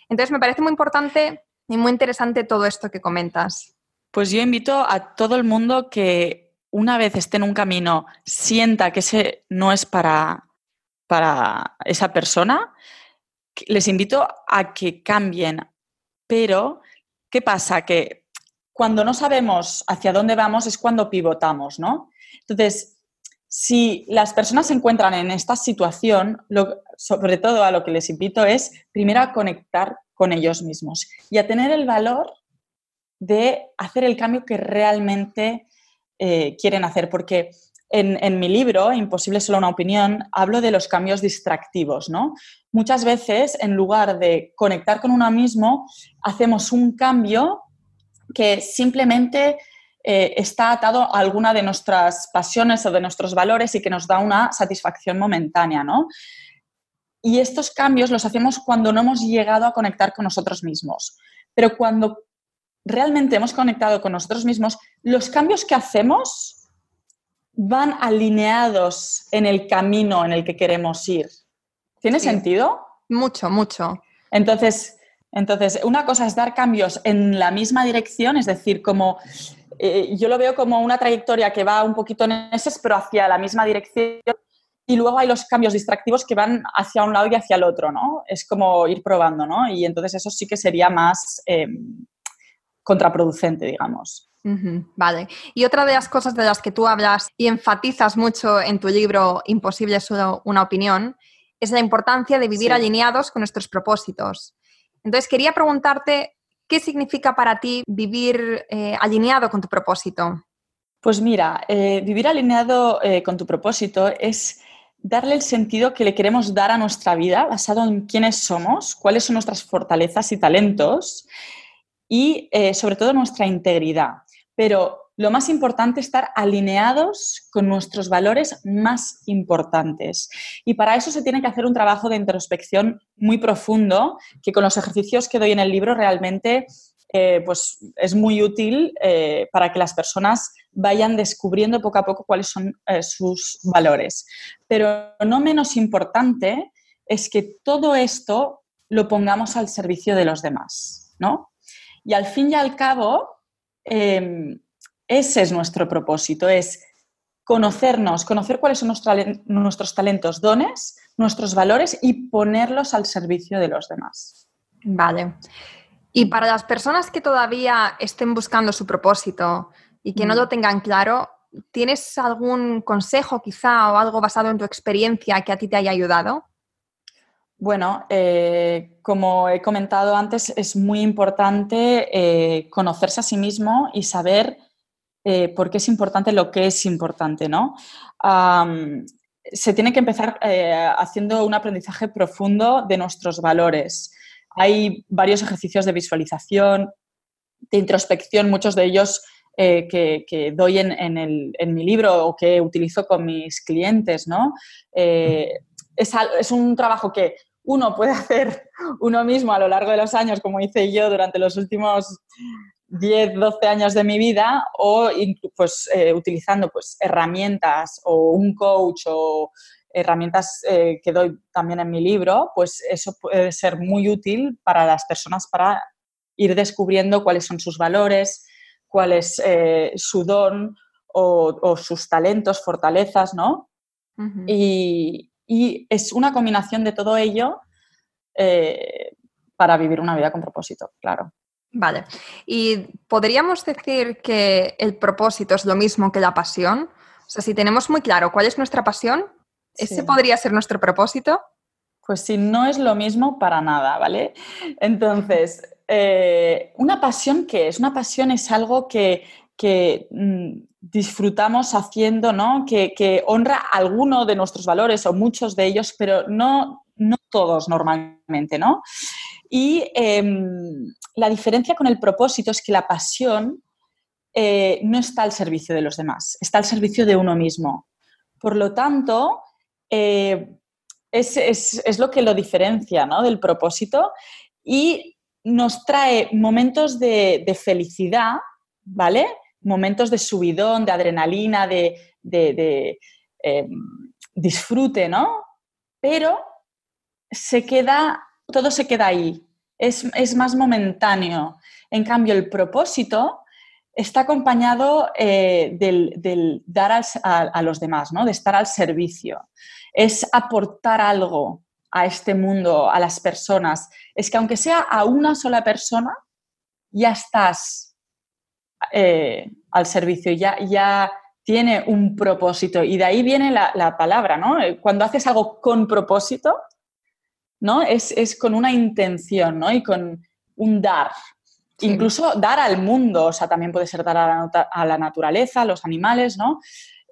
Entonces, 0.08 0.30
me 0.30 0.40
parece 0.40 0.62
muy 0.62 0.70
importante 0.70 1.42
y 1.68 1.76
muy 1.76 1.92
interesante 1.92 2.44
todo 2.44 2.66
esto 2.66 2.90
que 2.90 3.00
comentas. 3.00 3.76
Pues 4.10 4.30
yo 4.30 4.40
invito 4.40 4.84
a 4.88 5.14
todo 5.14 5.36
el 5.36 5.44
mundo 5.44 5.88
que 5.88 6.52
una 6.70 6.98
vez 6.98 7.16
esté 7.16 7.36
en 7.36 7.44
un 7.44 7.54
camino, 7.54 8.06
sienta 8.24 8.92
que 8.92 9.00
ese 9.00 9.44
no 9.48 9.72
es 9.72 9.86
para, 9.86 10.48
para 11.06 11.76
esa 11.84 12.12
persona, 12.12 12.74
les 13.66 13.88
invito 13.88 14.26
a 14.46 14.72
que 14.72 15.02
cambien. 15.02 15.60
Pero, 16.26 16.80
¿qué 17.28 17.42
pasa? 17.42 17.82
Que 17.82 18.26
cuando 18.72 19.04
no 19.04 19.14
sabemos 19.14 19.84
hacia 19.86 20.12
dónde 20.12 20.36
vamos 20.36 20.66
es 20.66 20.78
cuando 20.78 21.10
pivotamos, 21.10 21.78
¿no? 21.78 22.10
Entonces, 22.40 23.00
si 23.48 24.06
las 24.08 24.32
personas 24.32 24.68
se 24.68 24.74
encuentran 24.74 25.12
en 25.14 25.30
esta 25.32 25.56
situación, 25.56 26.40
sobre 26.96 27.36
todo 27.36 27.64
a 27.64 27.72
lo 27.72 27.84
que 27.84 27.90
les 27.90 28.08
invito 28.08 28.44
es 28.44 28.70
primero 28.92 29.20
a 29.20 29.32
conectar 29.32 29.96
con 30.14 30.32
ellos 30.32 30.62
mismos 30.62 31.10
y 31.30 31.38
a 31.38 31.46
tener 31.48 31.72
el 31.72 31.84
valor 31.84 32.32
de 33.20 33.66
hacer 33.78 34.02
el 34.02 34.16
cambio 34.16 34.44
que 34.44 34.56
realmente 34.56 35.68
eh, 36.18 36.56
quieren 36.60 36.84
hacer, 36.84 37.08
porque 37.08 37.50
en, 37.92 38.38
mi 38.38 38.48
libro, 38.48 38.92
Imposible 38.92 39.40
solo 39.40 39.58
una 39.58 39.68
opinión, 39.68 40.24
hablo 40.30 40.60
de 40.60 40.70
los 40.70 40.86
cambios 40.86 41.20
distractivos, 41.20 42.08
¿no? 42.08 42.34
Muchas 42.70 43.04
veces, 43.04 43.58
en 43.60 43.74
lugar 43.74 44.20
de 44.20 44.52
conectar 44.54 45.00
con 45.00 45.10
uno 45.10 45.28
mismo, 45.32 45.88
hacemos 46.22 46.70
un 46.70 46.94
cambio 46.94 47.62
que 48.32 48.60
simplemente 48.60 49.58
eh, 50.04 50.34
está 50.36 50.70
atado 50.70 51.02
a 51.02 51.18
alguna 51.18 51.52
de 51.52 51.64
nuestras 51.64 52.30
pasiones 52.32 52.86
o 52.86 52.92
de 52.92 53.00
nuestros 53.00 53.34
valores 53.34 53.74
y 53.74 53.82
que 53.82 53.90
nos 53.90 54.06
da 54.06 54.20
una 54.20 54.52
satisfacción 54.52 55.18
momentánea, 55.18 55.82
¿no? 55.82 56.06
Y 57.22 57.40
estos 57.40 57.72
cambios 57.72 58.10
los 58.10 58.24
hacemos 58.24 58.60
cuando 58.60 58.92
no 58.92 59.00
hemos 59.00 59.20
llegado 59.20 59.66
a 59.66 59.72
conectar 59.72 60.12
con 60.14 60.22
nosotros 60.22 60.62
mismos. 60.62 61.18
Pero 61.54 61.76
cuando 61.76 62.18
realmente 62.84 63.36
hemos 63.36 63.52
conectado 63.52 64.00
con 64.00 64.12
nosotros 64.12 64.44
mismos, 64.44 64.78
los 65.02 65.30
cambios 65.30 65.64
que 65.64 65.74
hacemos 65.74 66.68
van 67.52 67.94
alineados 68.00 69.26
en 69.32 69.46
el 69.46 69.66
camino 69.66 70.24
en 70.24 70.32
el 70.32 70.44
que 70.44 70.56
queremos 70.56 71.06
ir. 71.08 71.28
¿Tiene 72.00 72.18
sentido? 72.20 72.80
Mucho, 73.08 73.50
mucho. 73.50 74.02
Entonces, 74.30 74.96
entonces, 75.32 75.80
una 75.84 76.06
cosa 76.06 76.26
es 76.26 76.34
dar 76.34 76.54
cambios 76.54 77.00
en 77.04 77.38
la 77.38 77.50
misma 77.50 77.84
dirección, 77.84 78.36
es 78.36 78.46
decir, 78.46 78.82
como 78.82 79.18
eh, 79.78 80.16
yo 80.16 80.28
lo 80.28 80.38
veo 80.38 80.54
como 80.54 80.80
una 80.80 80.98
trayectoria 80.98 81.52
que 81.52 81.64
va 81.64 81.82
un 81.84 81.94
poquito 81.94 82.24
en 82.24 82.32
ese, 82.52 82.70
pero 82.82 82.96
hacia 82.96 83.28
la 83.28 83.38
misma 83.38 83.64
dirección. 83.64 84.20
Y 84.86 84.96
luego 84.96 85.18
hay 85.18 85.28
los 85.28 85.44
cambios 85.44 85.72
distractivos 85.72 86.26
que 86.26 86.34
van 86.34 86.62
hacia 86.74 87.04
un 87.04 87.12
lado 87.12 87.28
y 87.28 87.34
hacia 87.34 87.56
el 87.56 87.62
otro, 87.62 87.92
¿no? 87.92 88.24
Es 88.26 88.46
como 88.46 88.88
ir 88.88 89.02
probando, 89.02 89.46
¿no? 89.46 89.68
Y 89.68 89.84
entonces 89.84 90.16
eso 90.16 90.30
sí 90.30 90.46
que 90.46 90.56
sería 90.56 90.90
más 90.90 91.40
em, 91.46 92.06
contraproducente, 92.90 93.66
digamos. 93.66 94.28
vale. 94.96 95.28
Y 95.54 95.64
otra 95.64 95.84
de 95.84 95.92
las 95.92 96.08
cosas 96.08 96.34
de 96.34 96.44
las 96.44 96.60
que 96.60 96.72
tú 96.72 96.88
hablas 96.88 97.28
y 97.36 97.46
enfatizas 97.46 98.16
mucho 98.16 98.60
en 98.60 98.80
tu 98.80 98.88
libro 98.88 99.42
Imposible 99.46 100.00
solo 100.00 100.42
una 100.44 100.62
opinión 100.62 101.14
es 101.60 101.70
la 101.70 101.78
importancia 101.78 102.40
de 102.40 102.48
vivir 102.48 102.72
alineados 102.72 103.30
con 103.30 103.40
nuestros 103.42 103.68
propósitos. 103.68 104.56
Entonces 105.04 105.28
quería 105.28 105.52
preguntarte, 105.52 106.34
¿qué 106.66 106.80
significa 106.80 107.36
para 107.36 107.60
ti 107.60 107.84
vivir 107.86 108.66
eh, 108.68 108.96
alineado 109.00 109.48
con 109.50 109.60
tu 109.60 109.68
propósito? 109.68 110.42
Pues 111.00 111.20
mira, 111.20 111.60
eh, 111.68 112.02
vivir 112.04 112.26
alineado 112.26 113.00
eh, 113.04 113.22
con 113.22 113.36
tu 113.36 113.46
propósito 113.46 114.08
es 114.18 114.60
darle 114.98 115.34
el 115.34 115.42
sentido 115.42 115.94
que 115.94 116.04
le 116.04 116.14
queremos 116.16 116.54
dar 116.54 116.72
a 116.72 116.78
nuestra 116.78 117.14
vida 117.14 117.44
basado 117.44 117.84
en 117.84 118.06
quiénes 118.06 118.36
somos, 118.36 118.96
cuáles 118.96 119.22
son 119.22 119.34
nuestras 119.34 119.62
fortalezas 119.62 120.32
y 120.32 120.38
talentos 120.38 121.28
y 122.10 122.50
sobre 122.74 122.96
todo 122.96 123.12
nuestra 123.12 123.46
integridad. 123.46 124.14
Pero 124.56 125.00
lo 125.20 125.30
más 125.30 125.50
importante 125.50 126.00
es 126.00 126.06
estar 126.06 126.30
alineados 126.34 127.46
con 127.50 127.68
nuestros 127.68 128.08
valores 128.08 128.60
más 128.64 129.22
importantes. 129.26 130.30
Y 130.64 130.74
para 130.74 130.96
eso 130.96 131.10
se 131.10 131.22
tiene 131.22 131.42
que 131.42 131.46
hacer 131.46 131.66
un 131.66 131.74
trabajo 131.74 132.08
de 132.08 132.16
introspección 132.16 133.00
muy 133.16 133.36
profundo, 133.36 134.18
que 134.42 134.50
con 134.50 134.64
los 134.64 134.78
ejercicios 134.78 135.28
que 135.28 135.38
doy 135.38 135.52
en 135.52 135.58
el 135.58 135.70
libro 135.70 135.94
realmente 135.94 136.66
eh, 137.12 137.42
pues 137.44 137.78
es 137.96 138.14
muy 138.14 138.42
útil 138.42 138.94
eh, 139.02 139.48
para 139.52 139.72
que 139.72 139.78
las 139.78 139.92
personas 139.92 140.54
vayan 140.72 141.16
descubriendo 141.16 141.82
poco 141.82 141.98
a 141.98 142.04
poco 142.04 142.24
cuáles 142.24 142.46
son 142.46 142.72
eh, 142.86 143.02
sus 143.02 143.58
valores. 143.64 144.24
Pero 144.68 145.12
no 145.26 145.40
menos 145.40 145.76
importante 145.76 146.72
es 147.04 147.28
que 147.28 147.56
todo 147.62 147.94
esto 147.94 148.62
lo 148.88 149.06
pongamos 149.06 149.56
al 149.56 149.68
servicio 149.68 150.14
de 150.14 150.24
los 150.24 150.40
demás, 150.40 151.14
¿no? 151.18 151.50
Y 152.04 152.14
al 152.14 152.26
fin 152.26 152.50
y 152.50 152.54
al 152.54 152.76
cabo, 152.76 153.28
em, 153.84 154.60
ese 155.06 155.42
es 155.42 155.52
nuestro 155.52 155.88
propósito, 155.88 156.48
es 156.48 156.82
conocernos, 157.44 158.24
conocer 158.24 158.60
cuáles 158.60 158.78
son 158.78 158.92
nuestros 159.46 159.94
talentos, 159.94 160.40
dones, 160.40 160.96
nuestros 161.16 161.54
valores 161.54 161.98
y 162.00 162.28
ponerlos 162.28 162.94
al 162.94 163.06
servicio 163.06 163.58
de 163.58 163.68
los 163.68 163.88
demás. 163.88 164.48
Vale. 164.84 165.34
Y 166.12 166.26
para 166.26 166.46
las 166.46 166.64
personas 166.64 167.10
que 167.10 167.20
todavía 167.20 167.96
estén 167.98 168.34
buscando 168.34 168.72
su 168.72 168.86
propósito 168.86 169.70
y 170.02 170.14
que 170.14 170.26
no 170.26 170.34
lo 170.34 170.46
mm. 170.46 170.48
tengan 170.48 170.80
claro, 170.80 171.28
¿tienes 171.70 172.16
algún 172.18 172.82
consejo 172.82 173.42
quizá 173.42 173.92
o 173.92 173.96
algo 173.96 174.20
basado 174.20 174.50
en 174.50 174.58
tu 174.58 174.64
experiencia 174.64 175.40
que 175.42 175.52
a 175.52 175.56
ti 175.56 175.68
te 175.68 175.76
haya 175.76 175.90
ayudado? 175.90 176.44
Bueno, 177.60 178.06
eh, 178.08 178.96
como 179.02 179.50
he 179.50 179.60
comentado 179.60 180.16
antes, 180.16 180.50
es 180.56 180.76
muy 180.76 181.02
importante 181.02 182.08
eh, 182.10 182.70
conocerse 182.70 183.20
a 183.20 183.22
sí 183.22 183.36
mismo 183.36 183.90
y 183.92 184.04
saber 184.04 184.56
eh, 185.24 185.50
por 185.50 185.68
qué 185.68 185.76
es 185.76 185.86
importante 185.88 186.32
lo 186.32 186.50
que 186.50 186.66
es 186.66 186.86
importante, 186.86 187.48
¿no? 187.48 187.76
se 189.52 189.72
tiene 189.72 189.92
que 189.92 189.98
empezar 189.98 190.38
haciendo 190.98 191.44
un 191.44 191.54
aprendizaje 191.54 192.08
profundo 192.08 192.84
de 192.86 192.98
nuestros 192.98 193.40
valores. 193.40 194.12
Hay 194.50 195.04
varios 195.08 195.42
ejercicios 195.42 195.86
de 195.86 195.92
visualización, 195.92 196.90
de 197.70 197.78
introspección, 197.78 198.50
muchos 198.50 198.74
de 198.76 198.84
ellos 198.84 199.22
que, 199.56 200.52
doy 200.54 200.78
en, 200.78 201.74
mi 201.74 201.84
libro 201.84 202.26
o 202.26 202.36
que 202.36 202.60
utilizo 202.60 203.06
con 203.06 203.24
mis 203.24 203.62
clientes, 203.64 204.28
¿no? 204.28 204.52
es, 204.92 206.52
un 206.52 206.76
trabajo 206.76 207.12
que 207.12 207.34
uno 207.64 207.94
puede 207.94 208.12
hacer 208.12 208.70
uno 209.00 209.24
mismo 209.24 209.52
a 209.52 209.58
lo 209.58 209.68
largo 209.68 209.90
de 209.90 209.98
los 209.98 210.14
años, 210.14 210.40
como 210.40 210.60
hice 210.60 210.92
yo 210.92 211.10
durante 211.10 211.38
los 211.38 211.56
últimos 211.56 212.18
10, 212.88 213.34
12 213.34 213.66
años 213.66 213.94
de 213.94 214.04
mi 214.04 214.18
vida 214.18 214.64
o 214.78 215.10
pues, 215.56 215.88
eh, 215.94 216.12
utilizando 216.12 216.68
pues, 216.70 216.96
herramientas 217.00 218.00
o 218.04 218.32
un 218.32 218.54
coach 218.54 219.02
o 219.06 219.52
herramientas 219.92 220.62
eh, 220.68 221.00
que 221.02 221.12
doy 221.12 221.38
también 221.52 221.80
en 221.80 221.90
mi 221.90 222.00
libro, 222.00 222.50
pues 222.54 222.82
eso 222.88 223.16
puede 223.20 223.52
ser 223.52 223.78
muy 223.78 224.08
útil 224.08 224.58
para 224.62 224.86
las 224.86 225.04
personas 225.04 225.48
para 225.50 225.82
ir 226.36 226.54
descubriendo 226.54 227.22
cuáles 227.22 227.44
son 227.44 227.58
sus 227.58 227.76
valores, 227.76 228.46
cuál 228.86 229.12
es 229.12 229.40
eh, 229.44 229.92
su 229.96 230.24
don 230.24 230.76
o, 231.12 231.76
sus 231.76 232.08
talentos, 232.08 232.62
fortalezas, 232.64 233.34
¿no? 233.34 233.68
y, 234.46 235.29
y, 235.50 235.86
es 235.90 236.12
una 236.12 236.32
combinación 236.32 236.84
de 236.84 236.92
todo 236.92 237.16
ello 237.16 237.60
para 239.56 239.76
vivir 239.76 240.00
una 240.00 240.16
vida 240.16 240.30
con 240.32 240.40
propósito, 240.40 240.92
claro. 241.00 241.32
Vale. 241.72 242.04
¿Y 242.46 242.78
podríamos 243.06 243.64
decir 243.64 244.18
que 244.22 244.74
el 244.78 244.96
propósito 244.96 245.54
es 245.54 245.64
lo 245.64 245.76
mismo 245.76 246.10
que 246.10 246.20
la 246.20 246.34
pasión? 246.34 246.88
O 247.20 247.28
sea, 247.28 247.42
si 247.42 247.54
tenemos 247.54 247.90
muy 247.90 248.00
claro 248.00 248.32
cuál 248.32 248.46
es 248.46 248.58
nuestra 248.58 248.82
pasión, 248.82 249.26
¿ese 249.74 250.02
podría 250.02 250.36
ser 250.36 250.52
nuestro 250.52 250.80
propósito? 250.80 251.40
Pues 252.04 252.22
sí, 252.22 252.36
no 252.38 252.66
es 252.66 252.78
lo 252.78 252.94
mismo 252.94 253.38
para 253.38 253.60
nada, 253.60 253.98
¿vale? 253.98 254.34
Entonces, 254.80 255.62
eh, 255.86 256.72
¿una 256.76 257.00
pasión 257.00 257.46
qué 257.46 257.68
es? 257.68 257.78
Una 257.78 257.94
pasión 257.94 258.32
es 258.32 258.50
algo 258.50 258.88
que, 258.88 259.24
mm, 260.10 260.68
disfrutamos 260.80 261.74
haciendo, 261.74 262.32
¿no? 262.32 262.64
Que, 262.66 263.22
honra 263.26 263.56
alguno 263.72 264.24
de 264.26 264.36
nuestros 264.36 264.66
valores 264.66 265.06
o 265.06 265.12
muchos 265.12 265.56
de 265.56 265.66
ellos, 265.66 265.94
pero 265.98 266.28
no, 266.28 266.84
no 266.96 267.16
todos 267.30 267.68
normalmente, 267.68 268.58
¿no? 268.58 268.82
Y 269.48 269.90
em, 269.94 270.94
la 271.16 271.28
diferencia 271.28 271.74
con 271.74 271.86
el 271.86 271.98
propósito 271.98 272.50
es 272.50 272.62
que 272.62 272.72
la 272.72 272.86
pasión 272.86 273.62
eh, 274.32 274.80
no 274.84 274.98
está 274.98 275.22
al 275.22 275.32
servicio 275.32 275.74
de 275.74 275.82
los 275.82 275.96
demás, 275.96 276.38
está 276.40 276.58
al 276.58 276.64
servicio 276.64 277.04
de 277.04 277.16
uno 277.16 277.34
mismo. 277.34 277.88
Por 278.38 278.56
lo 278.56 278.72
tanto, 278.72 279.42
eh, 279.90 280.56
es, 281.10 281.98
lo 281.98 282.10
que 282.10 282.22
lo 282.22 282.34
diferencia 282.34 283.06
del 283.22 283.40
propósito 283.40 284.12
y 284.62 285.16
nos 285.42 285.84
trae 285.84 286.28
momentos 286.32 286.98
de, 286.98 287.58
felicidad, 287.60 288.34
¿vale? 288.84 289.26
Momentos 289.62 290.10
de 290.10 290.18
subidón, 290.18 290.84
de 290.84 290.92
adrenalina, 290.92 291.66
de, 291.66 292.98
em, 293.42 293.70
disfrute, 294.34 295.08
¿no? 295.08 295.44
Pero 296.00 296.38
se 297.30 297.64
queda 297.64 298.20
todo 298.50 298.70
se 298.70 298.86
queda 298.86 299.06
ahí, 299.06 299.46
es, 299.78 300.36
más 300.36 300.54
momentáneo. 300.54 301.58
En 301.90 302.04
cambio, 302.04 302.34
el 302.34 302.48
propósito 302.48 303.40
está 303.94 304.20
acompañado 304.20 305.10
eh, 305.16 305.76
del, 305.78 306.62
dar 306.66 307.02
a, 307.22 307.62
los 307.62 307.80
demás, 307.80 308.12
¿no? 308.12 308.24
de 308.24 308.30
estar 308.30 308.54
al 308.54 308.66
servicio. 308.66 309.48
Es 309.92 310.28
aportar 310.32 311.00
algo 311.00 311.64
a 311.90 312.06
este 312.06 312.34
mundo, 312.34 312.90
a 312.90 313.00
las 313.00 313.18
personas. 313.20 313.88
Es 314.14 314.30
que 314.30 314.36
aunque 314.36 314.56
sea 314.56 314.80
a 314.80 315.04
una 315.04 315.34
sola 315.34 315.64
persona, 315.64 316.14
ya 316.92 317.12
estás 317.12 317.89
eh, 318.92 319.50
al 319.70 319.86
servicio, 319.86 320.32
ya, 320.32 320.56
ya 320.60 321.10
tiene 321.42 321.84
un 321.86 322.16
propósito. 322.16 322.82
Y 322.82 322.96
de 322.96 323.04
ahí 323.04 323.22
viene 323.22 323.50
la, 323.50 323.72
la 323.74 323.96
palabra, 323.96 324.36
¿no? 324.36 324.56
Cuando 324.80 325.04
haces 325.04 325.26
algo 325.26 325.60
con 325.60 325.86
propósito, 325.86 326.54
¿no? 327.60 327.82
Es, 327.82 328.36
con 328.38 328.54
una 328.54 328.72
intención, 328.72 329.58
¿no? 329.58 329.70
Y 329.70 329.82
con 329.82 330.22
un 330.56 330.82
dar. 330.82 331.12
Incluso 331.82 332.34
dar 332.34 332.58
al 332.58 332.78
mundo, 332.78 333.26
o 333.26 333.32
sea, 333.32 333.48
también 333.48 333.72
puede 333.72 333.86
ser 333.86 334.02
dar 334.04 334.16
a 334.16 334.84
la, 334.84 334.98
naturaleza, 334.98 335.62
a 335.62 335.64
los 335.64 335.84
animales, 335.84 336.36
¿no? 336.36 336.60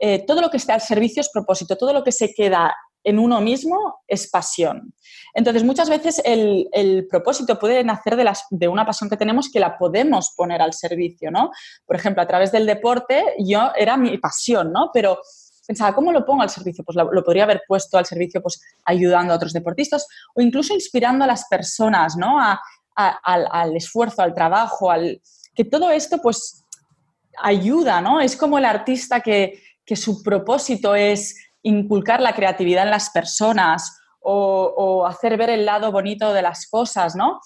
Eh, 0.00 0.24
todo 0.26 0.40
lo 0.40 0.50
que 0.50 0.58
esté 0.58 0.72
al 0.72 0.80
servicio 0.80 1.20
es 1.20 1.30
propósito, 1.30 1.76
todo 1.76 1.92
lo 1.92 2.04
que 2.04 2.12
se 2.12 2.32
queda 2.34 2.74
en 3.08 3.18
uno 3.18 3.40
mismo 3.40 4.00
es 4.06 4.28
pasión. 4.28 4.92
Entonces, 5.34 5.64
muchas 5.64 5.88
veces 5.88 6.20
el, 6.24 7.06
propósito 7.08 7.58
puede 7.58 7.84
nacer 7.84 8.16
de, 8.16 8.24
las, 8.24 8.44
de, 8.50 8.68
una 8.68 8.84
pasión 8.84 9.08
que 9.08 9.16
tenemos 9.16 9.50
que 9.50 9.60
la 9.60 9.78
podemos 9.78 10.34
poner 10.36 10.60
al 10.62 10.72
servicio, 10.72 11.30
¿no? 11.30 11.50
Por 11.86 11.96
ejemplo, 11.96 12.22
a 12.22 12.26
través 12.26 12.52
del 12.52 12.66
deporte, 12.66 13.24
yo 13.38 13.70
era 13.76 13.96
mi 13.96 14.18
pasión, 14.18 14.72
¿no? 14.72 14.90
Pero 14.92 15.18
pensaba, 15.66 15.94
¿cómo 15.94 16.12
lo 16.12 16.24
pongo 16.24 16.42
al 16.42 16.50
servicio? 16.50 16.82
Pues 16.82 16.96
lo, 16.96 17.22
podría 17.22 17.44
haber 17.44 17.62
puesto 17.68 17.98
al 17.98 18.06
servicio 18.06 18.40
pues 18.42 18.60
ayudando 18.84 19.32
a 19.32 19.36
otros 19.36 19.52
deportistas 19.52 20.06
o 20.34 20.40
incluso 20.40 20.72
inspirando 20.72 21.24
a 21.24 21.28
las 21.28 21.46
personas, 21.46 22.16
¿no? 22.16 22.38
al, 22.96 23.76
esfuerzo, 23.76 24.22
al 24.22 24.34
trabajo, 24.34 24.90
al... 24.90 25.20
que 25.54 25.64
todo 25.64 25.90
esto 25.90 26.18
pues 26.22 26.64
ayuda, 27.40 28.00
¿no? 28.00 28.20
Es 28.20 28.36
como 28.36 28.58
el 28.58 28.64
artista 28.64 29.20
que, 29.20 29.62
su 29.94 30.22
propósito 30.22 30.94
es 30.94 31.34
inculcar 31.62 32.20
la 32.20 32.34
creatividad 32.34 32.84
en 32.84 32.90
las 32.90 33.10
personas 33.10 33.98
o, 34.20 34.74
o, 34.76 35.06
hacer 35.06 35.36
ver 35.36 35.50
el 35.50 35.64
lado 35.64 35.92
bonito 35.92 36.32
de 36.32 36.42
las 36.42 36.68
cosas, 36.68 37.14
¿no? 37.14 37.40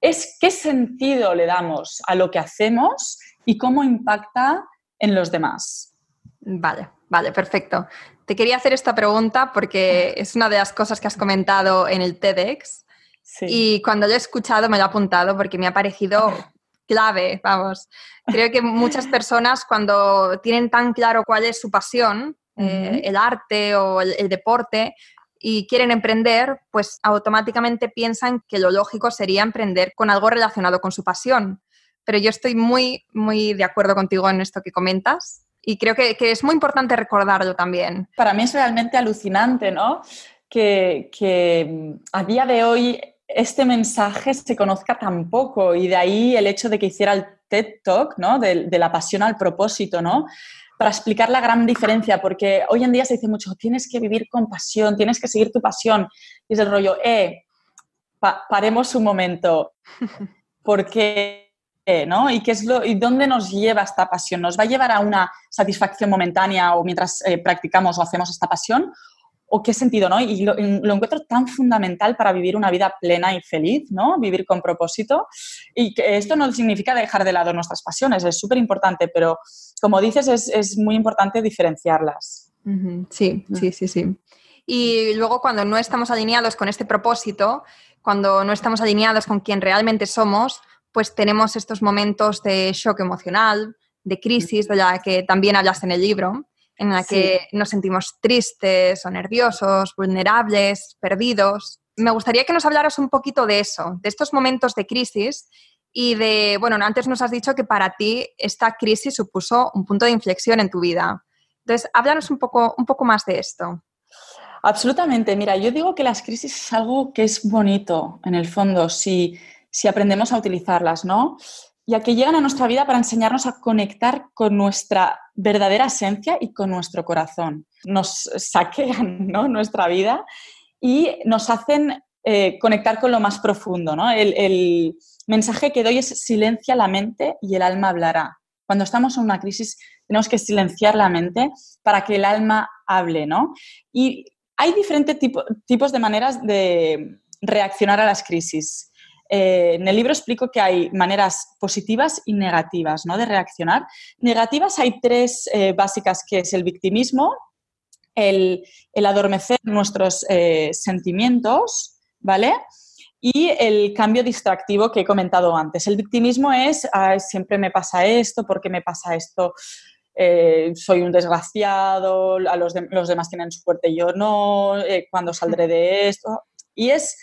Es 0.00 0.36
qué 0.40 0.50
sentido 0.50 1.34
le 1.34 1.46
damos 1.46 2.00
a 2.06 2.14
lo 2.14 2.30
que 2.30 2.38
hacemos 2.38 3.18
y 3.44 3.58
cómo 3.58 3.82
impacta 3.82 4.64
en 4.98 5.14
los 5.14 5.30
demás. 5.30 5.94
Vale, 6.40 6.88
Vale, 7.08 7.32
perfecto. 7.32 7.86
Te 8.26 8.36
quería 8.36 8.56
hacer 8.56 8.72
esta 8.72 8.94
pregunta 8.94 9.52
porque 9.52 10.14
es 10.16 10.36
una 10.36 10.48
de 10.48 10.58
las 10.58 10.72
cosas 10.72 11.00
que 11.00 11.06
has 11.06 11.16
comentado 11.16 11.88
en 11.88 12.02
el 12.02 12.18
TEDx. 12.18 12.84
Y 13.42 13.82
cuando 13.82 14.06
lo 14.06 14.14
he 14.14 14.16
escuchado 14.16 14.68
me 14.68 14.78
lo 14.78 14.84
he 14.84 14.86
apuntado 14.86 15.36
porque 15.36 15.58
me 15.58 15.66
ha 15.66 15.74
parecido 15.74 16.32
clave, 16.86 17.40
vamos. 17.42 17.88
Creo 18.26 18.50
que 18.50 18.62
muchas 18.62 19.06
personas 19.06 19.64
cuando 19.64 20.38
tienen 20.40 20.70
tan 20.70 20.92
claro 20.92 21.22
cuál 21.24 21.44
es 21.44 21.60
su 21.60 21.70
pasión, 21.70 22.36
eh, 22.58 23.02
el 23.04 23.16
arte 23.16 23.76
o 23.76 24.00
el, 24.00 24.28
deporte, 24.28 24.94
y 25.40 25.66
quieren 25.66 25.90
emprender, 25.90 26.60
pues 26.70 26.98
automáticamente 27.02 27.88
piensan 27.88 28.42
que 28.48 28.58
lo 28.58 28.70
lógico 28.70 29.10
sería 29.10 29.42
emprender 29.42 29.92
con 29.94 30.10
algo 30.10 30.30
relacionado 30.30 30.80
con 30.80 30.90
su 30.90 31.04
pasión. 31.04 31.62
Pero 32.04 32.18
yo 32.18 32.30
estoy 32.30 32.54
muy, 32.54 33.04
muy 33.12 33.54
de 33.54 33.64
acuerdo 33.64 33.94
contigo 33.94 34.28
en 34.28 34.40
esto 34.40 34.62
que 34.62 34.72
comentas 34.72 35.44
y 35.62 35.76
creo 35.78 35.94
que, 35.94 36.16
es 36.18 36.42
muy 36.42 36.54
importante 36.54 36.96
recordarlo 36.96 37.54
también. 37.54 38.08
Para 38.16 38.32
mí 38.32 38.44
es 38.44 38.54
realmente 38.54 38.96
alucinante, 38.96 39.70
¿no? 39.70 40.02
Que, 40.48 41.10
que 41.16 41.94
a 42.12 42.24
día 42.24 42.46
de 42.46 42.64
hoy 42.64 43.00
este 43.28 43.66
mensaje 43.66 44.32
se 44.32 44.56
conozca 44.56 44.98
tan 44.98 45.28
poco 45.28 45.74
y 45.74 45.86
de 45.86 45.96
ahí 45.96 46.36
el 46.36 46.46
hecho 46.46 46.70
de 46.70 46.78
que 46.78 46.86
hiciera 46.86 47.12
el 47.12 47.26
TED 47.48 47.80
Talk, 47.82 48.14
¿no? 48.18 48.38
De, 48.38 48.64
de 48.66 48.78
la 48.78 48.92
pasión 48.92 49.22
al 49.22 49.36
propósito, 49.36 50.00
¿no? 50.00 50.26
para 50.78 50.90
explicar 50.90 51.28
la 51.28 51.40
gran 51.40 51.66
diferencia, 51.66 52.22
porque 52.22 52.62
hoy 52.68 52.84
en 52.84 52.92
día 52.92 53.04
se 53.04 53.14
dice 53.14 53.26
mucho, 53.26 53.54
tienes 53.56 53.88
que 53.90 53.98
vivir 53.98 54.28
con 54.30 54.48
pasión, 54.48 54.96
tienes 54.96 55.20
que 55.20 55.26
seguir 55.26 55.50
tu 55.50 55.60
pasión. 55.60 56.08
Y 56.48 56.54
es 56.54 56.60
el 56.60 56.70
rollo, 56.70 56.96
eh, 57.04 57.42
paremos 58.20 58.94
un 58.94 59.02
momento, 59.02 59.72
porque, 60.62 61.52
¿no? 62.06 62.30
¿Y, 62.30 62.42
qué 62.44 62.52
es 62.52 62.64
lo, 62.64 62.84
¿Y 62.84 62.94
dónde 62.94 63.26
nos 63.26 63.50
lleva 63.50 63.82
esta 63.82 64.08
pasión? 64.08 64.40
¿Nos 64.40 64.56
va 64.56 64.62
a 64.62 64.66
llevar 64.66 64.92
a 64.92 65.00
una 65.00 65.30
satisfacción 65.50 66.10
momentánea 66.10 66.76
o 66.76 66.84
mientras 66.84 67.26
eh, 67.26 67.38
practicamos 67.38 67.98
o 67.98 68.02
hacemos 68.02 68.30
esta 68.30 68.46
pasión? 68.46 68.92
O 69.50 69.62
qué 69.62 69.72
sentido, 69.72 70.08
¿no? 70.08 70.20
Y 70.20 70.44
lo, 70.44 70.56
encuentro 70.58 71.20
tan 71.20 71.48
fundamental 71.48 72.16
para 72.16 72.32
vivir 72.32 72.56
una 72.56 72.70
vida 72.70 72.94
plena 73.00 73.34
y 73.34 73.40
feliz, 73.40 73.90
¿no? 73.90 74.18
Vivir 74.18 74.44
con 74.44 74.60
propósito. 74.60 75.26
Y 75.74 75.94
que 75.94 76.16
esto 76.16 76.36
no 76.36 76.52
significa 76.52 76.94
dejar 76.94 77.24
de 77.24 77.32
lado 77.32 77.52
nuestras 77.52 77.82
pasiones, 77.82 78.24
es 78.24 78.38
súper 78.38 78.58
importante, 78.58 79.08
pero 79.08 79.38
como 79.80 80.00
dices, 80.00 80.28
es, 80.28 80.76
muy 80.76 80.94
importante 80.94 81.40
diferenciarlas. 81.40 82.52
Sí, 83.08 83.46
sí, 83.54 83.72
sí, 83.72 83.88
sí. 83.88 84.16
Y 84.66 85.14
luego 85.14 85.40
cuando 85.40 85.64
no 85.64 85.78
estamos 85.78 86.10
alineados 86.10 86.54
con 86.54 86.68
este 86.68 86.84
propósito, 86.84 87.64
cuando 88.02 88.44
no 88.44 88.52
estamos 88.52 88.82
alineados 88.82 89.26
con 89.26 89.40
quien 89.40 89.62
realmente 89.62 90.04
somos, 90.04 90.60
pues 90.92 91.14
tenemos 91.14 91.56
estos 91.56 91.80
momentos 91.80 92.42
de 92.42 92.72
shock 92.74 93.00
emocional, 93.00 93.76
de 94.04 94.20
crisis, 94.20 94.68
de 94.68 94.76
la 94.76 94.98
que 94.98 95.22
también 95.22 95.56
hablas 95.56 95.82
en 95.84 95.92
el 95.92 96.02
libro 96.02 96.47
en 96.78 96.90
la 96.90 97.02
que 97.04 97.48
nos 97.52 97.68
sentimos 97.70 98.16
tristes 98.20 99.04
o 99.04 99.10
nerviosos, 99.10 99.92
vulnerables, 99.96 100.96
perdidos. 101.00 101.80
Me 101.96 102.12
gustaría 102.12 102.44
que 102.44 102.52
nos 102.52 102.64
hablaras 102.64 102.98
un 102.98 103.08
poquito 103.08 103.46
de 103.46 103.58
eso, 103.58 103.98
de 104.00 104.08
estos 104.08 104.32
momentos 104.32 104.74
de 104.74 104.86
crisis 104.86 105.48
y 105.92 106.14
de, 106.14 106.56
bueno, 106.60 106.76
antes 106.80 107.08
nos 107.08 107.20
has 107.20 107.32
dicho 107.32 107.54
que 107.54 107.64
para 107.64 107.96
ti 107.98 108.28
esta 108.38 108.76
crisis 108.78 109.16
supuso 109.16 109.72
un 109.74 109.84
punto 109.84 110.04
de 110.04 110.12
inflexión 110.12 110.60
en 110.60 110.70
tu 110.70 110.80
vida. 110.80 111.24
Entonces, 111.64 111.90
háblanos 111.92 112.30
un 112.30 112.38
poco, 112.38 112.74
un 112.78 112.86
poco 112.86 113.04
más 113.04 113.24
de 113.24 113.40
esto. 113.40 113.82
Absolutamente. 114.62 115.34
Mira, 115.34 115.56
yo 115.56 115.72
digo 115.72 115.94
que 115.94 116.04
las 116.04 116.22
crisis 116.22 116.54
es 116.54 116.72
algo 116.72 117.12
que 117.12 117.24
es 117.24 117.48
bonito, 117.48 118.20
en 118.24 118.34
el 118.34 118.46
fondo, 118.46 118.88
si, 118.88 119.38
si 119.70 119.88
aprendemos 119.88 120.32
a 120.32 120.38
utilizarlas, 120.38 121.04
¿no? 121.04 121.38
Ya 121.88 122.00
que 122.00 122.14
llegan 122.14 122.34
a 122.34 122.42
nuestra 122.42 122.66
vida 122.66 122.84
para 122.84 122.98
enseñarnos 122.98 123.46
a 123.46 123.60
conectar 123.60 124.26
con 124.34 124.58
nuestra 124.58 125.18
verdadera 125.34 125.86
esencia 125.86 126.36
y 126.38 126.52
con 126.52 126.68
nuestro 126.68 127.02
corazón. 127.02 127.66
Nos 127.84 128.30
saquean 128.36 129.28
nuestra 129.28 129.88
vida 129.88 130.22
y 130.82 131.16
nos 131.24 131.48
hacen 131.48 132.02
eh, 132.24 132.58
conectar 132.58 133.00
con 133.00 133.10
lo 133.10 133.20
más 133.20 133.38
profundo. 133.38 133.96
¿no? 133.96 134.10
El, 134.10 134.96
mensaje 135.26 135.72
que 135.72 135.82
doy 135.82 135.96
es 135.96 136.08
silencia 136.08 136.76
la 136.76 136.88
mente 136.88 137.36
y 137.40 137.54
el 137.54 137.62
alma 137.62 137.88
hablará. 137.88 138.38
Cuando 138.66 138.84
estamos 138.84 139.16
en 139.16 139.24
una 139.24 139.40
crisis 139.40 139.78
tenemos 140.06 140.28
que 140.28 140.38
silenciar 140.38 140.94
la 140.94 141.08
mente 141.08 141.50
para 141.82 142.04
que 142.04 142.16
el 142.16 142.26
alma 142.26 142.68
hable. 142.86 143.26
Y 143.94 144.26
hay 144.58 144.74
diferentes 144.74 145.18
tipos 145.66 145.92
de 145.92 145.98
maneras 145.98 146.42
de 146.42 147.18
reaccionar 147.40 147.98
a 147.98 148.04
las 148.04 148.22
crisis. 148.22 148.90
Eh, 149.28 149.74
en 149.74 149.86
el 149.86 149.96
libro 149.96 150.12
explico 150.12 150.50
que 150.50 150.60
hay 150.60 150.90
maneras 150.90 151.56
positivas 151.60 152.22
y 152.24 152.32
negativas 152.32 153.04
de 153.04 153.26
reaccionar. 153.26 153.86
Negativas 154.18 154.78
hay 154.78 155.00
tres 155.00 155.48
eh, 155.52 155.72
básicas, 155.72 156.24
que 156.26 156.40
es 156.40 156.52
el 156.54 156.64
victimismo, 156.64 157.36
el, 158.14 158.64
adormecer 159.04 159.58
nuestros 159.62 160.24
eh, 160.28 160.70
sentimientos, 160.72 161.98
¿vale? 162.20 162.54
Y 163.20 163.50
el 163.58 163.92
cambio 163.94 164.22
distractivo 164.22 164.90
que 164.90 165.00
he 165.00 165.04
comentado 165.04 165.56
antes. 165.56 165.86
El 165.86 165.96
victimismo 165.96 166.52
es, 166.52 166.88
siempre 167.18 167.58
me 167.58 167.70
pasa 167.70 168.06
esto, 168.06 168.44
¿por 168.44 168.60
qué 168.60 168.70
me 168.70 168.82
pasa 168.82 169.14
esto? 169.14 169.54
soy 170.74 171.02
un 171.02 171.12
desgraciado, 171.12 172.38
a 172.38 172.56
los, 172.56 172.74
demás 172.74 173.28
tienen 173.30 173.52
suerte, 173.52 173.94
yo 173.94 174.08
no, 174.12 174.74
cuando 175.12 175.32
saldré 175.32 175.68
de 175.68 176.08
esto. 176.08 176.42
Y 176.74 176.90
es 176.90 177.16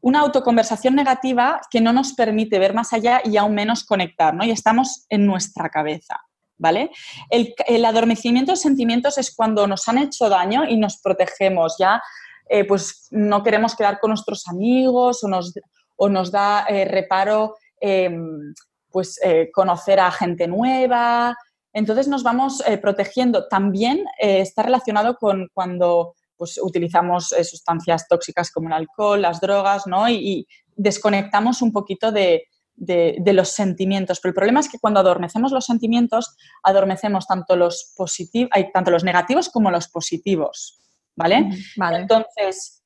una 0.00 0.20
autoconversación 0.20 0.94
negativa 0.94 1.60
que 1.70 1.80
no 1.80 1.92
nos 1.92 2.14
permite 2.14 2.58
ver 2.58 2.74
más 2.74 2.92
allá 2.92 3.20
y 3.24 3.36
aún 3.36 3.54
menos 3.54 3.84
conectar, 3.84 4.34
¿no? 4.34 4.44
Y 4.44 4.50
estamos 4.50 5.04
en 5.10 5.26
nuestra 5.26 5.68
cabeza, 5.68 6.20
¿vale? 6.56 6.90
El, 7.28 7.84
adormecimiento 7.84 8.52
de 8.52 8.56
sentimientos 8.56 9.18
es 9.18 9.34
cuando 9.34 9.66
nos 9.66 9.86
han 9.88 9.98
hecho 9.98 10.28
daño 10.28 10.64
y 10.64 10.76
nos 10.76 11.00
protegemos, 11.00 11.76
ya 11.78 12.02
eh, 12.48 12.64
pues 12.64 13.08
no 13.10 13.42
queremos 13.42 13.76
quedar 13.76 14.00
con 14.00 14.10
nuestros 14.10 14.48
amigos 14.48 15.22
o 15.22 16.08
nos, 16.08 16.32
da 16.32 16.64
eh, 16.68 16.84
reparo 16.86 17.56
em, 17.80 18.54
pues 18.90 19.20
eh, 19.22 19.50
conocer 19.52 20.00
a 20.00 20.10
gente 20.10 20.48
nueva, 20.48 21.36
entonces 21.72 22.08
nos 22.08 22.24
vamos 22.24 22.64
protegiendo. 22.82 23.46
También 23.46 24.04
está 24.18 24.64
relacionado 24.64 25.16
con 25.18 25.48
cuando 25.54 26.14
pues 26.40 26.58
utilizamos 26.62 27.32
eh, 27.32 27.44
sustancias 27.44 28.08
tóxicas 28.08 28.50
como 28.50 28.68
el 28.68 28.72
alcohol, 28.72 29.20
las 29.20 29.42
drogas, 29.42 29.86
¿no? 29.86 30.08
Y, 30.08 30.48
desconectamos 30.74 31.60
un 31.60 31.72
poquito 31.72 32.10
de, 32.10 32.48
los 32.78 33.50
sentimientos. 33.50 34.18
Pero 34.18 34.30
el 34.30 34.34
problema 34.34 34.60
es 34.60 34.70
que 34.70 34.78
cuando 34.78 35.00
adormecemos 35.00 35.52
los 35.52 35.66
sentimientos, 35.66 36.34
adormecemos 36.62 37.26
tanto 37.26 37.54
los 37.56 37.92
positivos, 37.94 38.48
hay 38.54 38.72
tanto 38.72 38.90
los 38.90 39.04
negativos 39.04 39.50
como 39.50 39.70
los 39.70 39.88
positivos, 39.88 40.80
¿vale? 41.14 41.50
vale. 41.76 41.98
Entonces, 41.98 42.82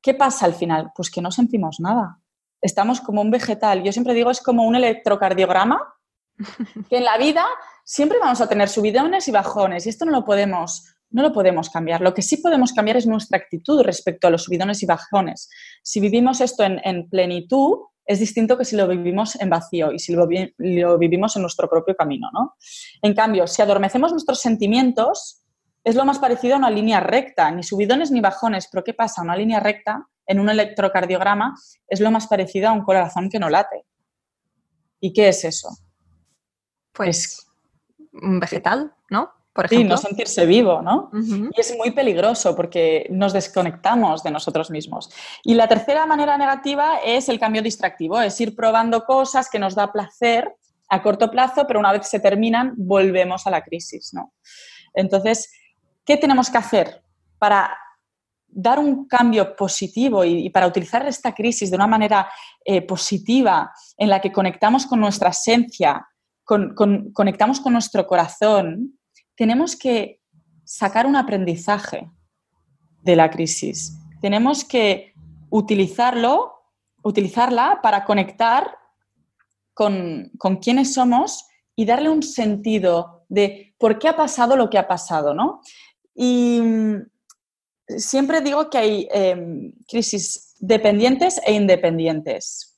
¿qué 0.00 0.14
pasa 0.14 0.46
al 0.46 0.54
final? 0.54 0.90
Pues 0.96 1.10
que 1.10 1.20
no 1.20 1.30
sentimos 1.30 1.80
nada. 1.80 2.22
Estamos 2.62 3.02
como 3.02 3.20
un 3.20 3.30
vegetal. 3.30 3.82
Yo 3.82 3.92
siempre 3.92 4.14
digo, 4.14 4.30
es 4.30 4.40
como 4.40 4.66
un 4.66 4.76
electrocardiograma, 4.76 5.78
que 6.88 6.96
en 6.96 7.04
la 7.04 7.18
vida 7.18 7.44
siempre 7.84 8.18
vamos 8.18 8.40
a 8.40 8.48
tener 8.48 8.70
subidones 8.70 9.28
y 9.28 9.32
bajones, 9.32 9.84
y 9.84 9.90
esto 9.90 10.06
no 10.06 10.12
lo 10.12 10.24
podemos 10.24 10.94
no 11.10 11.22
lo 11.22 11.32
podemos 11.32 11.70
cambiar. 11.70 12.00
Lo 12.00 12.14
que 12.14 12.22
sí 12.22 12.38
podemos 12.38 12.72
cambiar 12.72 12.96
es 12.96 13.06
nuestra 13.06 13.38
actitud 13.38 13.82
respecto 13.82 14.26
a 14.26 14.30
los 14.30 14.44
subidones 14.44 14.82
y 14.82 14.86
bajones. 14.86 15.48
Si 15.82 16.00
vivimos 16.00 16.40
esto 16.40 16.64
en, 16.64 17.08
plenitud, 17.08 17.78
es 18.04 18.20
distinto 18.20 18.58
que 18.58 18.64
si 18.64 18.76
lo 18.76 18.86
vivimos 18.86 19.40
en 19.40 19.50
vacío 19.50 19.92
y 19.92 19.98
si 19.98 20.14
lo, 20.14 20.26
vivimos 20.98 21.36
en 21.36 21.42
nuestro 21.42 21.68
propio 21.68 21.94
camino. 21.96 22.28
¿no? 22.32 22.54
En 23.02 23.14
cambio, 23.14 23.46
si 23.46 23.62
adormecemos 23.62 24.12
nuestros 24.12 24.40
sentimientos, 24.40 25.42
es 25.84 25.94
lo 25.94 26.04
más 26.04 26.18
parecido 26.18 26.54
a 26.54 26.58
una 26.58 26.70
línea 26.70 27.00
recta, 27.00 27.50
ni 27.50 27.62
subidones 27.62 28.10
ni 28.10 28.20
bajones, 28.20 28.68
pero 28.70 28.84
¿qué 28.84 28.92
pasa? 28.92 29.22
Una 29.22 29.36
línea 29.36 29.60
recta 29.60 30.06
en 30.26 30.40
un 30.40 30.50
electrocardiograma 30.50 31.54
es 31.86 32.00
lo 32.00 32.10
más 32.10 32.26
parecido 32.26 32.68
a 32.68 32.72
un 32.72 32.82
corazón 32.82 33.30
que 33.30 33.38
no 33.38 33.48
late. 33.48 33.86
¿Y 35.00 35.12
qué 35.12 35.28
es 35.28 35.44
eso? 35.44 35.68
Pues 36.92 37.46
un 38.12 38.40
vegetal, 38.40 38.92
¿no? 39.10 39.37
Sí, 39.68 39.84
no 39.84 39.96
sentirse 39.96 40.46
vivo, 40.46 40.82
¿no? 40.82 41.10
Y 41.12 41.60
es 41.60 41.76
muy 41.76 41.90
peligroso 41.90 42.54
porque 42.54 43.06
nos 43.10 43.32
desconectamos 43.32 44.22
de 44.22 44.30
nosotros 44.30 44.70
mismos. 44.70 45.10
Y 45.42 45.54
la 45.54 45.66
tercera 45.66 46.06
manera 46.06 46.38
negativa 46.38 46.98
es 47.04 47.28
el 47.28 47.40
cambio 47.40 47.62
distractivo, 47.62 48.20
es 48.20 48.40
ir 48.40 48.54
probando 48.54 49.04
cosas 49.04 49.50
que 49.50 49.58
nos 49.58 49.74
da 49.74 49.90
placer 49.90 50.54
a 50.88 51.02
corto 51.02 51.30
plazo, 51.30 51.66
pero 51.66 51.80
una 51.80 51.92
vez 51.92 52.08
se 52.08 52.20
terminan, 52.20 52.74
volvemos 52.76 53.46
a 53.46 53.50
la 53.50 53.62
crisis, 53.62 54.14
¿no? 54.14 54.32
Entonces, 54.94 55.50
¿qué 56.04 56.16
tenemos 56.16 56.50
que 56.50 56.58
hacer 56.58 57.02
para 57.38 57.76
dar 58.46 58.78
un 58.78 59.06
cambio 59.06 59.54
positivo 59.54 60.24
y, 60.24 60.48
para 60.50 60.66
utilizar 60.66 61.06
esta 61.06 61.34
crisis 61.34 61.70
de 61.70 61.76
una 61.76 61.86
manera 61.86 62.28
eh, 62.64 62.82
positiva 62.82 63.72
en 63.96 64.08
la 64.08 64.20
que 64.20 64.32
conectamos 64.32 64.86
con 64.86 65.00
nuestra 65.00 65.30
esencia, 65.30 66.06
conectamos 66.44 67.60
con 67.60 67.74
nuestro 67.74 68.06
corazón 68.06 68.97
tenemos 69.38 69.76
que 69.76 70.20
sacar 70.64 71.06
un 71.06 71.14
aprendizaje 71.14 72.10
de 73.02 73.14
la 73.14 73.30
crisis. 73.30 73.96
Tenemos 74.20 74.64
que 74.64 75.14
utilizarlo, 75.48 76.54
utilizarla 77.04 77.78
para 77.80 78.04
conectar 78.04 78.76
con, 79.72 80.32
con 80.38 80.56
quiénes 80.56 80.92
somos 80.92 81.46
y 81.76 81.84
darle 81.84 82.10
un 82.10 82.24
sentido 82.24 83.24
de 83.28 83.76
por 83.78 84.00
qué 84.00 84.08
ha 84.08 84.16
pasado 84.16 84.56
lo 84.56 84.68
que 84.68 84.76
ha 84.76 84.88
pasado, 84.88 85.32
¿no? 85.34 85.60
Y 86.16 86.60
mm, 86.60 86.96
siempre 87.96 88.40
digo 88.40 88.68
que 88.68 88.78
hay 88.78 89.08
em, 89.12 89.72
crisis 89.86 90.56
dependientes 90.58 91.40
e 91.46 91.52
independientes. 91.52 92.76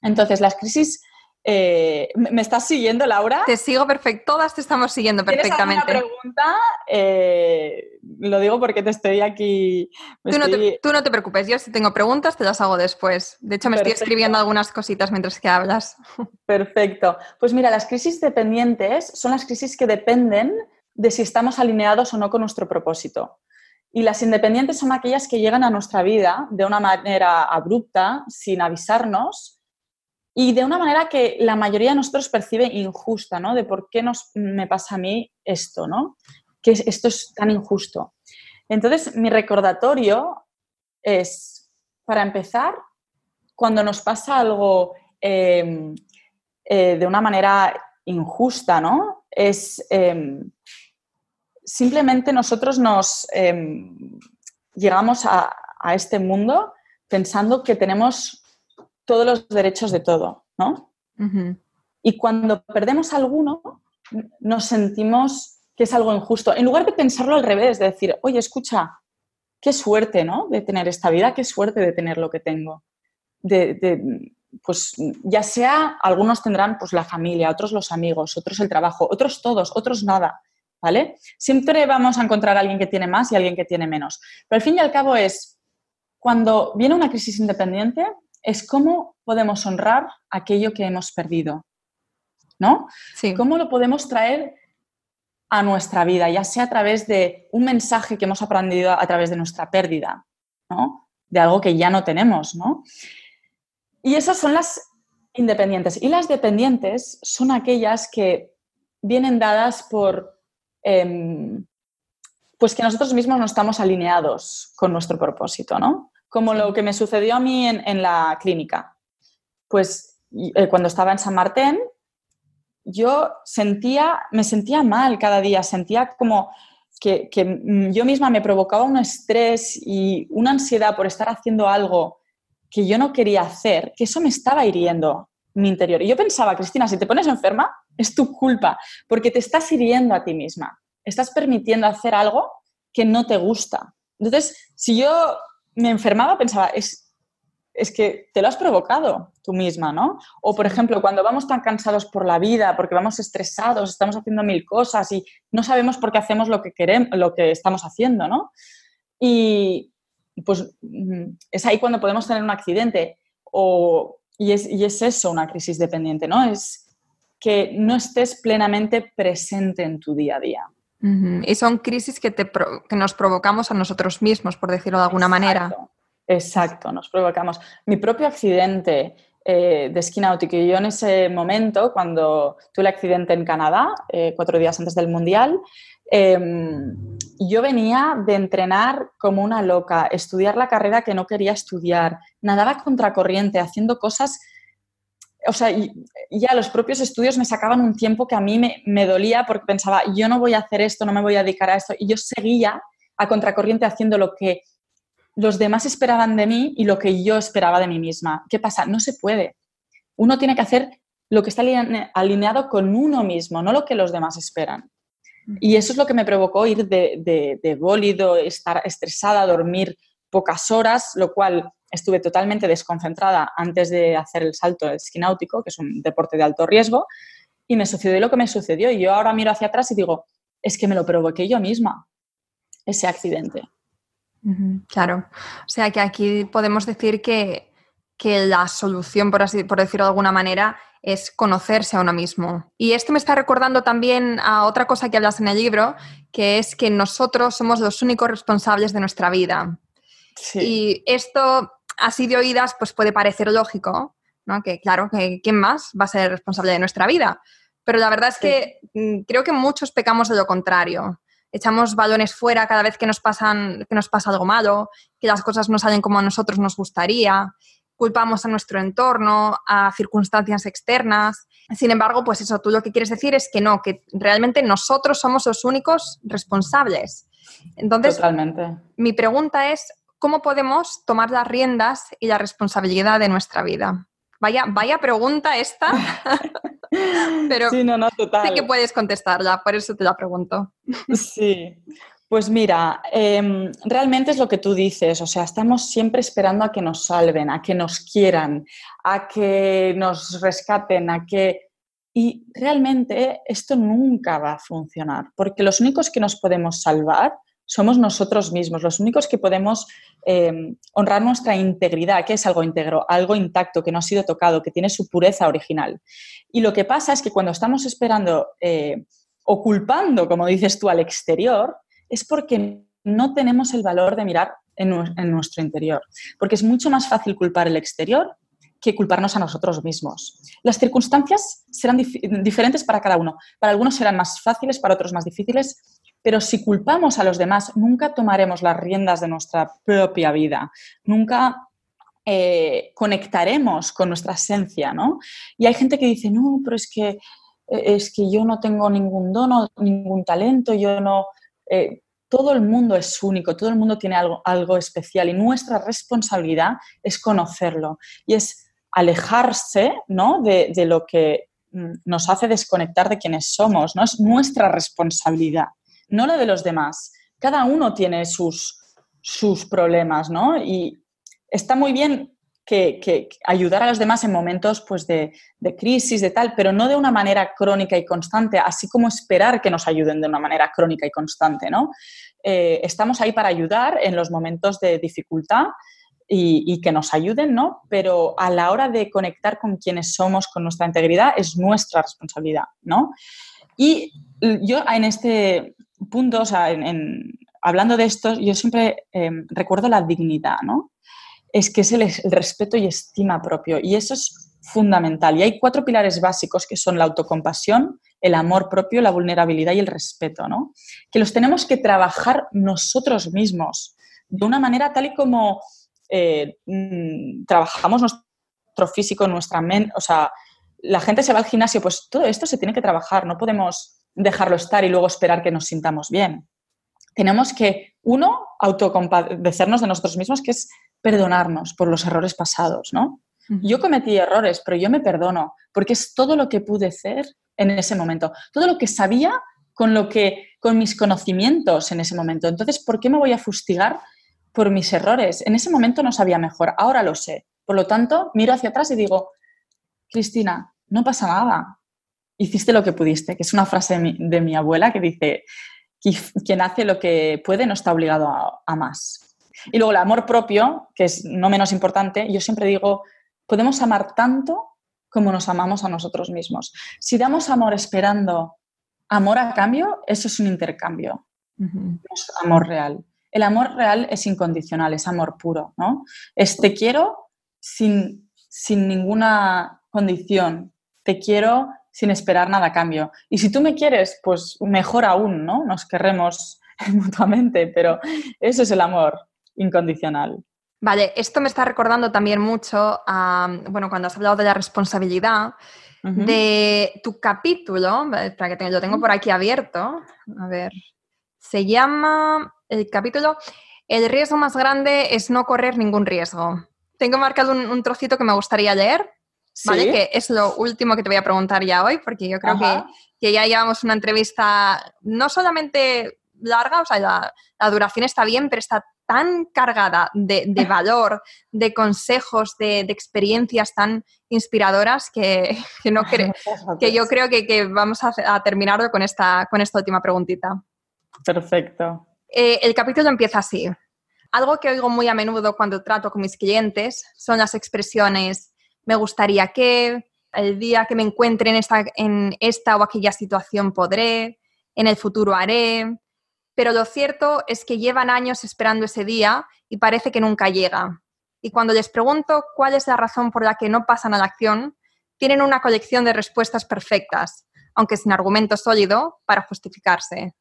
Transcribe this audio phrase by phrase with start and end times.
[0.00, 1.02] Entonces, las crisis
[1.44, 3.42] Eh, ¿Me estás siguiendo, Laura?
[3.46, 5.84] Te sigo perfecto, todas te estamos siguiendo perfectamente.
[5.84, 6.54] ¿Tienes pregunta?
[6.86, 9.90] Eh, lo digo porque te estoy aquí.
[10.22, 13.38] Tú, No te, tú, No te, preocupes, yo si tengo preguntas te las hago después.
[13.40, 15.96] De hecho, me estoy escribiendo algunas cositas mientras que hablas.
[16.46, 17.18] Perfecto.
[17.40, 20.54] Pues mira, las crisis dependientes son las crisis que dependen
[20.94, 23.40] de si estamos alineados o no con nuestro propósito.
[23.90, 28.62] Y las independientes son aquellas que llegan a nuestra vida de una manera abrupta, sin
[28.62, 29.61] avisarnos
[30.34, 33.54] y de una manera que la mayoría de nosotros percibe injusta, ¿no?
[33.54, 36.16] De por qué nos, me pasa a mí esto, ¿no?
[36.62, 38.14] Que esto es tan injusto.
[38.68, 40.46] Entonces, mi recordatorio
[41.02, 41.70] es,
[42.04, 42.74] para empezar,
[43.54, 45.94] cuando nos pasa algo em,
[46.64, 49.26] eh, de una manera injusta, ¿no?
[49.30, 50.50] Es em,
[51.64, 54.18] simplemente nosotros nos em,
[54.74, 55.56] llegamos a,
[55.94, 56.74] este mundo
[57.08, 58.41] pensando que tenemos
[59.12, 60.90] todos los derechos de todo, ¿no?
[62.02, 63.82] Y cuando perdemos alguno,
[64.40, 66.56] nos sentimos que es algo injusto.
[66.56, 68.98] En lugar de pensarlo al revés, de decir, oye, escucha,
[69.60, 70.48] qué suerte, ¿no?
[70.50, 72.84] De tener esta vida, qué suerte de tener lo que tengo.
[73.42, 74.30] De,
[74.62, 74.94] pues
[75.24, 79.72] ya sea, algunos tendrán pues la familia, otros los amigos, otros el trabajo, otros todos,
[79.76, 80.40] otros nada.
[80.80, 81.16] ¿vale?
[81.36, 84.22] Siempre vamos a encontrar a alguien que tiene más y alguien que tiene menos.
[84.48, 85.58] Pero al fin y al cabo es,
[86.18, 88.06] cuando viene una crisis independiente,
[88.42, 91.64] es cómo podemos honrar aquello que hemos perdido,
[92.58, 92.88] ¿no?
[93.36, 94.54] ¿Cómo lo podemos traer
[95.48, 99.30] a nuestra vida, ya sea a través de un mensaje que hemos aprendido a través
[99.30, 100.26] de nuestra pérdida,
[100.70, 101.08] ¿no?
[101.28, 102.84] De algo que ya no tenemos, ¿no?
[104.02, 104.88] Y esas son las
[105.34, 106.02] independientes.
[106.02, 108.52] Y las dependientes son aquellas que
[109.02, 110.42] vienen dadas por
[110.82, 111.64] Em,
[112.58, 116.11] pues que nosotros mismos no estamos alineados con nuestro propósito, ¿no?
[116.32, 118.96] Como lo que me sucedió a mí en, la clínica.
[119.68, 121.78] Pues eh, cuando estaba en San Martín,
[122.84, 126.50] yo sentía, me sentía mal cada día, sentía como
[126.98, 127.28] que,
[127.92, 132.20] yo misma me provocaba un estrés y una ansiedad por estar haciendo algo
[132.70, 136.00] que yo no quería hacer, que eso me estaba hiriendo mi interior.
[136.00, 140.14] Y yo pensaba, Cristina, si te pones enferma, es tu culpa, porque te estás hiriendo
[140.14, 140.80] a ti misma.
[141.04, 142.50] Estás permitiendo hacer algo
[142.90, 143.94] que no te gusta.
[144.18, 145.36] Entonces, si yo
[145.74, 147.12] me enfermaba, pensaba, es,
[147.74, 150.18] es que te lo has provocado tú misma, ¿no?
[150.42, 154.42] O, por ejemplo, cuando vamos tan cansados por la vida, porque vamos estresados, estamos haciendo
[154.42, 158.28] mil cosas y no sabemos por qué hacemos lo que queremos, lo que estamos haciendo,
[158.28, 158.52] ¿no?
[159.18, 159.92] Y
[160.44, 163.18] pues mm, es ahí cuando podemos tener un accidente.
[163.44, 166.44] O, y, es, y es eso, una crisis dependiente, ¿no?
[166.44, 166.88] Es
[167.38, 170.66] que no estés plenamente presente en tu día a día.
[171.02, 172.48] Y son crisis que, te
[172.88, 175.74] que nos provocamos a nosotros mismos, por decirlo de alguna manera.
[176.28, 177.60] Exacto, nos provocamos.
[177.86, 183.32] Mi propio accidente eh, de ski náutico, yo en ese momento, cuando tuve el accidente
[183.32, 185.58] en Canadá, eh, cuatro días antes del Mundial,
[186.08, 186.96] em,
[187.40, 192.78] yo venía de entrenar como una loca, estudiar la carrera que no quería estudiar, nadaba
[192.84, 194.38] contracorriente, haciendo cosas
[195.46, 195.74] o sea,
[196.30, 200.02] ya los propios estudios me sacaban un tiempo que a mí me, dolía porque pensaba,
[200.14, 201.94] yo no voy a hacer esto, no me voy a dedicar a esto.
[201.98, 202.80] Y yo seguía
[203.16, 204.62] a contracorriente haciendo lo que
[205.34, 208.44] los demás esperaban de mí y lo que yo esperaba de mí misma.
[208.48, 208.86] ¿Qué pasa?
[208.86, 209.56] No se puede.
[210.16, 210.90] Uno tiene que hacer
[211.30, 211.62] lo que está
[212.14, 214.90] alineado con uno mismo, no lo que los demás esperan.
[215.60, 219.96] Y eso es lo que me provocó ir de, de, de bólido, estar estresada, dormir
[220.32, 225.62] pocas horas, lo cual estuve totalmente desconcentrada antes de hacer el salto del esquí náutico,
[225.62, 227.06] que es un deporte de alto riesgo,
[227.68, 228.90] y me sucedió lo que me sucedió.
[228.90, 230.24] Y yo ahora miro hacia atrás y digo,
[230.62, 232.08] es que me lo provoqué yo misma,
[232.86, 233.62] ese accidente.
[234.88, 235.26] Claro.
[235.64, 237.70] O sea que aquí podemos decir que,
[238.24, 242.72] la solución, por, así, por decirlo de alguna manera, es conocerse a uno mismo.
[242.78, 245.96] Y esto me está recordando también a otra cosa que hablas en el libro,
[246.30, 249.80] que es que nosotros somos los únicos responsables de nuestra vida.
[250.54, 254.16] Y esto así de oídas, pues puede parecer lógico,
[254.46, 254.62] ¿no?
[254.62, 257.40] Que claro, que ¿quién más va a ser responsable de nuestra vida?
[257.84, 261.20] Pero la verdad es que mm, creo que muchos pecamos de lo contrario.
[261.50, 264.88] Echamos balones fuera cada vez que nos, pasan, que nos pasa algo malo,
[265.20, 267.54] que las cosas no salen como a nosotros nos gustaría,
[267.94, 271.46] culpamos a nuestro entorno, a circunstancias externas.
[271.76, 275.20] Sin embargo, pues eso, tú lo que quieres decir es que no, que realmente nosotros
[275.20, 277.28] somos los únicos responsables.
[277.76, 278.78] Entonces, Totalmente.
[278.96, 284.06] mi pregunta es, ¿cómo podemos tomar las riendas y la responsabilidad de nuestra vida?
[284.40, 285.90] Vaya, vaya pregunta esta,
[287.48, 288.46] pero sí, no, no, total.
[288.46, 290.72] sé que puedes contestarla, por eso te la pregunto.
[291.12, 291.74] Sí,
[292.28, 296.70] Pues mira, em, realmente es lo que tú dices, o sea, estamos siempre esperando a
[296.70, 298.64] que nos salven, a que nos quieran,
[299.02, 301.68] a que nos rescaten, a que...
[302.14, 307.34] Y realmente esto nunca va a funcionar, porque los únicos que nos podemos salvar
[307.72, 309.86] somos nosotros mismos, los únicos que podemos
[310.26, 314.60] em, honrar nuestra integridad, que es algo íntegro, algo intacto, que no ha sido tocado,
[314.60, 315.98] que tiene su pureza original.
[316.52, 319.06] Y lo que pasa es que cuando estamos esperando eh,
[319.44, 321.78] o culpando, como dices tú, al exterior,
[322.10, 324.90] es porque no tenemos el valor de mirar en,
[325.30, 326.02] nuestro interior.
[326.38, 328.36] Porque es mucho más fácil culpar el exterior
[328.82, 330.42] que culparnos a nosotros mismos.
[330.62, 331.96] Las circunstancias serán
[332.42, 333.38] diferentes para cada uno.
[333.58, 337.72] Para algunos serán más fáciles, para otros más difíciles, pero si culpamos a los demás,
[337.76, 340.70] nunca tomaremos las riendas de nuestra propia vida,
[341.04, 341.68] nunca
[342.24, 345.18] eh, conectaremos con nuestra esencia, ¿no?
[345.58, 347.18] Y hay gente que dice, no, pero es que,
[347.66, 351.26] es que yo no tengo ningún dono, ningún talento, yo no...
[351.68, 352.02] Eh,
[352.32, 357.20] todo el mundo es único, todo el mundo tiene algo, especial y nuestra responsabilidad es
[357.20, 360.40] conocerlo y es alejarse ¿no?
[360.42, 364.02] de, lo que mm, nos hace desconectar de quienes somos, ¿no?
[364.02, 365.66] Es nuestra responsabilidad,
[366.12, 367.12] no la de los demás.
[367.38, 368.78] Cada uno tiene sus,
[369.20, 370.62] sus problemas, ¿no?
[370.62, 371.02] Y
[371.50, 372.32] está muy bien
[372.64, 375.32] que, ayudar a los demás en momentos pues, de,
[375.78, 379.70] crisis, de tal, pero no de una manera crónica y constante, así como esperar que
[379.70, 381.70] nos ayuden de una manera crónica y constante.
[381.70, 381.90] ¿no?
[382.44, 385.66] Eh, estamos ahí para ayudar en los momentos de dificultad
[386.28, 387.82] y, que nos ayuden, ¿no?
[387.90, 392.64] pero a la hora de conectar con quienes somos, con nuestra integridad, es nuestra responsabilidad.
[392.82, 393.12] ¿no?
[393.76, 395.74] Y yo en este
[396.08, 400.92] punto, o sea, en, hablando de esto, yo siempre em, recuerdo la dignidad, ¿no?
[401.52, 403.78] es que es el, respeto y estima propio.
[403.80, 405.36] Y eso es fundamental.
[405.36, 409.80] Y hay cuatro pilares básicos que son la autocompasión, el amor propio, la vulnerabilidad y
[409.80, 410.72] el respeto, ¿no?
[411.10, 413.96] Que los tenemos que trabajar nosotros mismos
[414.28, 415.60] de una manera tal y como
[416.08, 420.32] eh, mm, trabajamos nuestro físico, nuestra mente, o sea,
[420.78, 424.01] la gente se va al gimnasio, pues todo esto se tiene que trabajar, no podemos
[424.14, 426.48] dejarlo estar y luego esperar que nos sintamos bien.
[427.14, 430.68] Tenemos que, uno, autocompadecernos de nosotros mismos, que es
[431.00, 433.20] perdonarnos por los errores pasados, ¿no?
[433.48, 437.70] Yo cometí errores, pero yo me perdono, porque es todo lo que pude hacer en
[437.70, 439.32] ese momento, todo lo que sabía
[439.74, 442.46] con lo que con mis conocimientos en ese momento.
[442.46, 444.00] Entonces, ¿por qué me voy a fustigar
[444.52, 445.44] por mis errores?
[445.44, 447.46] En ese momento no sabía mejor, ahora lo sé.
[447.64, 449.30] Por lo tanto, miro hacia atrás y digo,
[450.10, 451.78] Cristina, no pasa nada.
[452.42, 455.44] Hiciste lo que pudiste, que es una frase de mi, abuela que dice,
[456.44, 459.36] quien hace lo que puede no está obligado a más.
[459.70, 463.04] Y luego el amor propio, que es no menos importante, yo siempre digo,
[463.46, 464.70] podemos amar tanto
[465.08, 466.72] como nos amamos a nosotros mismos.
[466.98, 468.56] Si damos amor esperando
[469.08, 473.04] amor a cambio, eso es un intercambio, es amor real.
[473.30, 476.04] El amor real es incondicional, es amor puro, ¿no?
[476.34, 477.30] Es te quiero
[477.60, 480.72] sin, sin ninguna condición,
[481.04, 483.12] te quiero sin esperar nada a cambio.
[483.28, 485.64] Y si tú me quieres, pues mejor aún, ¿no?
[485.64, 486.60] Nos querremos
[486.92, 488.00] mutuamente, pero
[488.40, 489.16] eso es el amor
[489.54, 490.42] incondicional.
[490.80, 495.54] Vale, esto me está recordando también mucho a, bueno, cuando has hablado de la responsabilidad,
[496.02, 500.02] de tu capítulo, para que tengo, lo tengo por aquí abierto,
[500.40, 500.72] a ver,
[501.38, 503.36] se llama el capítulo
[503.86, 506.66] El riesgo más grande es no correr ningún riesgo.
[506.98, 509.08] Tengo marcado un, trocito que me gustaría leer,
[509.64, 509.90] ¿vale?
[509.90, 512.84] Que es lo último que te voy a preguntar ya hoy, porque yo creo que,
[513.20, 518.48] que, ya llevamos una entrevista no solamente larga, o sea, la, la duración está bien,
[518.48, 525.58] pero está tan cargada de, valor, de consejos, de, experiencias tan inspiradoras que,
[525.92, 526.02] no
[526.80, 530.62] que yo creo que, vamos a, terminar con esta, con esta última preguntita.
[531.24, 532.06] Perfecto.
[532.28, 533.68] Eh, el capítulo empieza así.
[534.32, 538.51] Algo que oigo muy a menudo cuando trato con mis clientes son las expresiones
[538.84, 543.72] me gustaría que, el día que me encuentre en esta, en esta o aquella situación
[543.72, 544.40] podré,
[544.74, 545.98] en el futuro haré,
[546.54, 551.02] pero lo cierto es que llevan años esperando ese día y parece que nunca llega.
[551.40, 554.24] Y cuando les pregunto cuál es la razón por la que no pasan a la
[554.24, 554.76] acción,
[555.16, 560.34] tienen una colección de respuestas perfectas, aunque sin argumento sólido, para justificarse.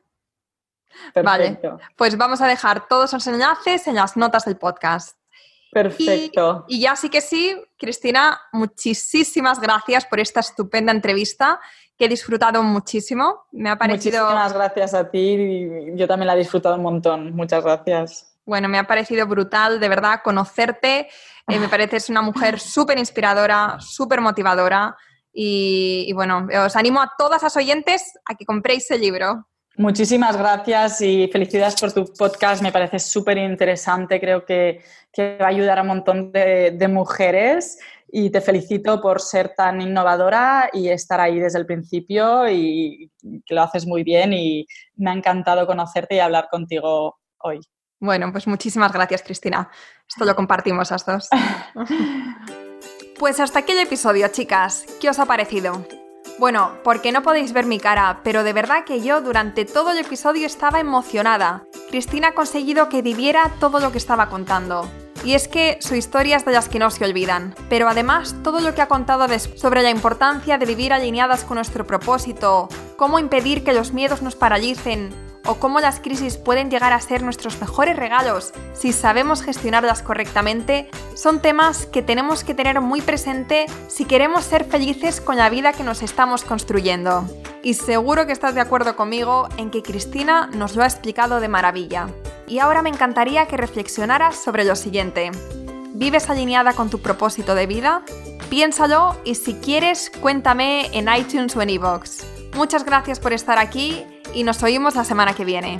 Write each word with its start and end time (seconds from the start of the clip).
Perfecto. 1.14 1.24
Vale, 1.24 1.84
pues 1.95 2.18
vamos 2.18 2.41
a 2.41 2.47
dejar 2.47 2.88
todos 2.88 3.14
los 3.14 3.26
enlaces 3.28 3.88
en 3.88 3.95
las 3.95 4.18
notas 4.18 4.45
del 4.45 4.57
podcast. 4.57 5.18
Perfecto. 5.72 6.65
Y, 6.67 6.82
ya 6.82 6.95
sí 6.95 7.09
que 7.09 7.22
sí, 7.22 7.55
Cristina, 7.78 8.39
muchísimas 8.51 9.59
gracias 9.59 10.05
por 10.05 10.19
esta 10.19 10.41
estupenda 10.41 10.91
entrevista 10.91 11.59
que 11.97 12.05
he 12.05 12.09
disfrutado 12.09 12.61
muchísimo. 12.61 13.45
Me 13.51 13.69
ha 13.69 13.78
parecido... 13.78 14.24
Muchísimas 14.24 14.53
gracias 14.53 14.93
a 14.93 15.09
ti. 15.09 15.38
Yo 15.95 16.07
también 16.07 16.28
la 16.28 16.36
he 16.36 16.39
disfrutado 16.39 16.76
un 16.76 16.84
montón. 16.84 17.34
Muchas 17.34 17.63
gracias. 17.63 18.36
Bueno, 18.45 18.67
me 18.67 18.80
ha 18.80 18.86
parecido 18.86 19.26
brutal, 19.28 19.80
de 19.80 19.88
verdad, 19.88 20.22
conocerte. 20.24 21.07
Eh, 21.47 21.59
me 21.59 21.69
pareces 21.69 22.09
una 22.09 22.22
mujer 22.22 22.59
súper 22.59 22.97
inspiradora, 22.97 23.78
súper 23.80 24.19
motivadora. 24.19 24.97
Y, 25.32 26.05
y, 26.07 26.13
bueno, 26.13 26.47
os 26.65 26.76
animo 26.76 27.01
a 27.01 27.13
todas 27.17 27.43
las 27.43 27.55
oyentes 27.55 28.19
a 28.26 28.36
que 28.36 28.45
compréis 28.45 28.91
el 28.91 28.99
libro. 28.99 29.47
Muchísimas 29.78 30.38
gracias 30.38 31.01
y 31.01 31.30
felicidades 31.32 31.80
por 31.80 31.93
tu 31.93 32.05
podcast. 32.13 32.61
Me 32.61 32.72
parece 32.72 32.99
súper 32.99 33.38
interesante. 33.38 34.19
Creo 34.19 34.45
que, 34.45 34.82
va 35.19 35.45
a 35.45 35.49
ayudar 35.49 35.80
a 35.80 35.82
un 35.82 35.88
montón 35.88 36.32
de, 36.32 36.88
mujeres 36.89 37.80
y 38.11 38.30
te 38.30 38.41
felicito 38.41 39.01
por 39.01 39.22
ser 39.22 39.53
tan 39.55 39.82
innovadora 39.82 40.69
y 40.74 40.89
estar 40.89 41.22
ahí 41.22 41.39
desde 41.39 41.59
el 41.59 41.65
principio 41.65 42.49
y 42.49 43.09
que 43.45 43.55
lo 43.55 43.61
haces 43.61 43.86
muy 43.86 44.03
bien 44.03 44.34
y 44.34 44.65
me 44.95 45.11
ha 45.11 45.13
encantado 45.13 45.65
conocerte 45.65 46.15
y 46.15 46.19
hablar 46.19 46.49
contigo 46.51 47.17
hoy. 47.39 47.61
Bueno, 47.99 48.32
pues 48.32 48.47
muchísimas 48.47 48.91
gracias, 48.91 49.22
Cristina. 49.24 49.69
Esto 50.07 50.26
lo 50.26 50.36
compartimos 50.36 50.91
a 50.91 50.97
dos. 50.97 51.30
pues 53.19 53.39
hasta 53.39 53.59
aquí 53.59 53.72
el 53.72 53.80
episodio, 53.80 54.28
chicas. 54.28 54.86
¿Qué 54.99 55.09
os 55.09 55.19
ha 55.19 55.26
parecido? 55.26 55.86
Bueno, 56.42 56.72
porque 56.84 57.12
no 57.12 57.22
podéis 57.22 57.54
ver 57.54 57.68
mi 57.68 57.78
cara, 57.78 58.22
pero 58.24 58.44
de 58.44 58.52
verdad 58.52 58.84
que 58.84 59.00
yo 59.00 59.22
durante 59.22 59.64
todo 59.64 59.92
el 59.92 60.00
episodio 60.00 60.48
estaba 60.48 60.80
emocionada. 60.80 61.68
Cristina 61.92 62.30
ha 62.30 62.34
conseguido 62.34 62.89
que 62.89 63.04
viviera 63.04 63.52
todo 63.60 63.80
lo 63.80 63.92
que 63.92 64.00
estaba 64.00 64.28
contando. 64.28 64.89
Y 65.24 65.36
es 65.36 65.48
que 65.48 65.78
su 65.82 65.94
historia 65.94 66.38
es 66.38 66.44
de 66.44 66.52
las 66.52 66.68
que 66.68 66.80
no 66.80 66.89
se 66.89 67.06
olvidan, 67.06 67.54
pero 67.70 67.88
además 67.88 68.36
todo 68.44 68.60
lo 68.60 68.74
que 68.74 68.82
ha 68.82 68.88
contado 68.88 69.28
sobre 69.56 69.84
la 69.84 69.92
importancia 69.92 70.58
de 70.58 70.66
vivir 70.66 70.94
alineadas 70.94 71.44
con 71.44 71.58
nuestro 71.58 71.86
propósito, 71.86 72.70
cómo 72.98 73.20
impedir 73.20 73.64
que 73.64 73.74
los 73.74 73.94
miedos 73.94 74.24
nos 74.24 74.36
paralicen, 74.36 75.14
o 75.46 75.56
cómo 75.56 75.80
las 75.80 76.00
crisis 76.00 76.38
pueden 76.38 76.70
llegar 76.70 76.94
a 76.94 77.02
ser 77.02 77.24
nuestros 77.24 77.60
mejores 77.60 77.96
regalos 77.96 78.54
si 78.74 78.94
sabemos 78.94 79.44
gestionarlas 79.44 80.02
correctamente, 80.02 80.89
son 81.16 81.42
temas 81.42 81.86
que 81.86 82.02
tenemos 82.02 82.44
que 82.44 82.54
tener 82.54 82.82
muy 82.82 83.02
presente 83.02 83.66
si 83.88 84.06
queremos 84.06 84.44
ser 84.44 84.66
felices 84.66 85.22
con 85.22 85.38
la 85.38 85.50
vida 85.50 85.74
que 85.74 85.84
nos 85.84 86.02
estamos 86.02 86.44
construyendo. 86.44 87.26
Y 87.64 87.76
seguro 87.76 88.26
que 88.26 88.32
estás 88.32 88.56
de 88.56 88.62
acuerdo 88.62 88.96
conmigo 88.96 89.48
en 89.58 89.70
que 89.70 89.84
Cristina 89.84 90.50
nos 90.54 90.76
lo 90.76 90.84
ha 90.84 90.88
explicado 90.88 91.39
de 91.39 91.48
maravilla. 91.48 92.08
Y 92.48 92.60
ahora 92.60 92.82
me 92.82 92.89
encantaría 92.89 93.46
que 93.46 93.58
reflexionaras 93.58 94.36
sobre 94.36 94.64
lo 94.64 94.76
siguiente. 94.76 95.32
¿Vives 95.94 96.30
alineada 96.30 96.74
con 96.74 96.89
tu 96.89 97.00
propósito 97.00 97.54
de 97.54 97.68
vida? 97.68 98.04
Piénsalo 98.50 99.16
y 99.24 99.36
si 99.36 99.54
quieres, 99.54 100.10
cuéntame 100.10 100.89
en 100.98 101.08
iTunes 101.14 101.56
o 101.56 101.62
en 101.62 101.70
iVoox. 101.70 102.24
Muchas 102.56 102.84
gracias 102.84 103.20
por 103.20 103.32
estar 103.32 103.60
aquí 103.60 104.06
y 104.34 104.43
nos 104.43 104.61
oímos 104.63 104.95
la 104.95 105.03
semana 105.03 105.34
que 105.34 105.45
viene. 105.45 105.79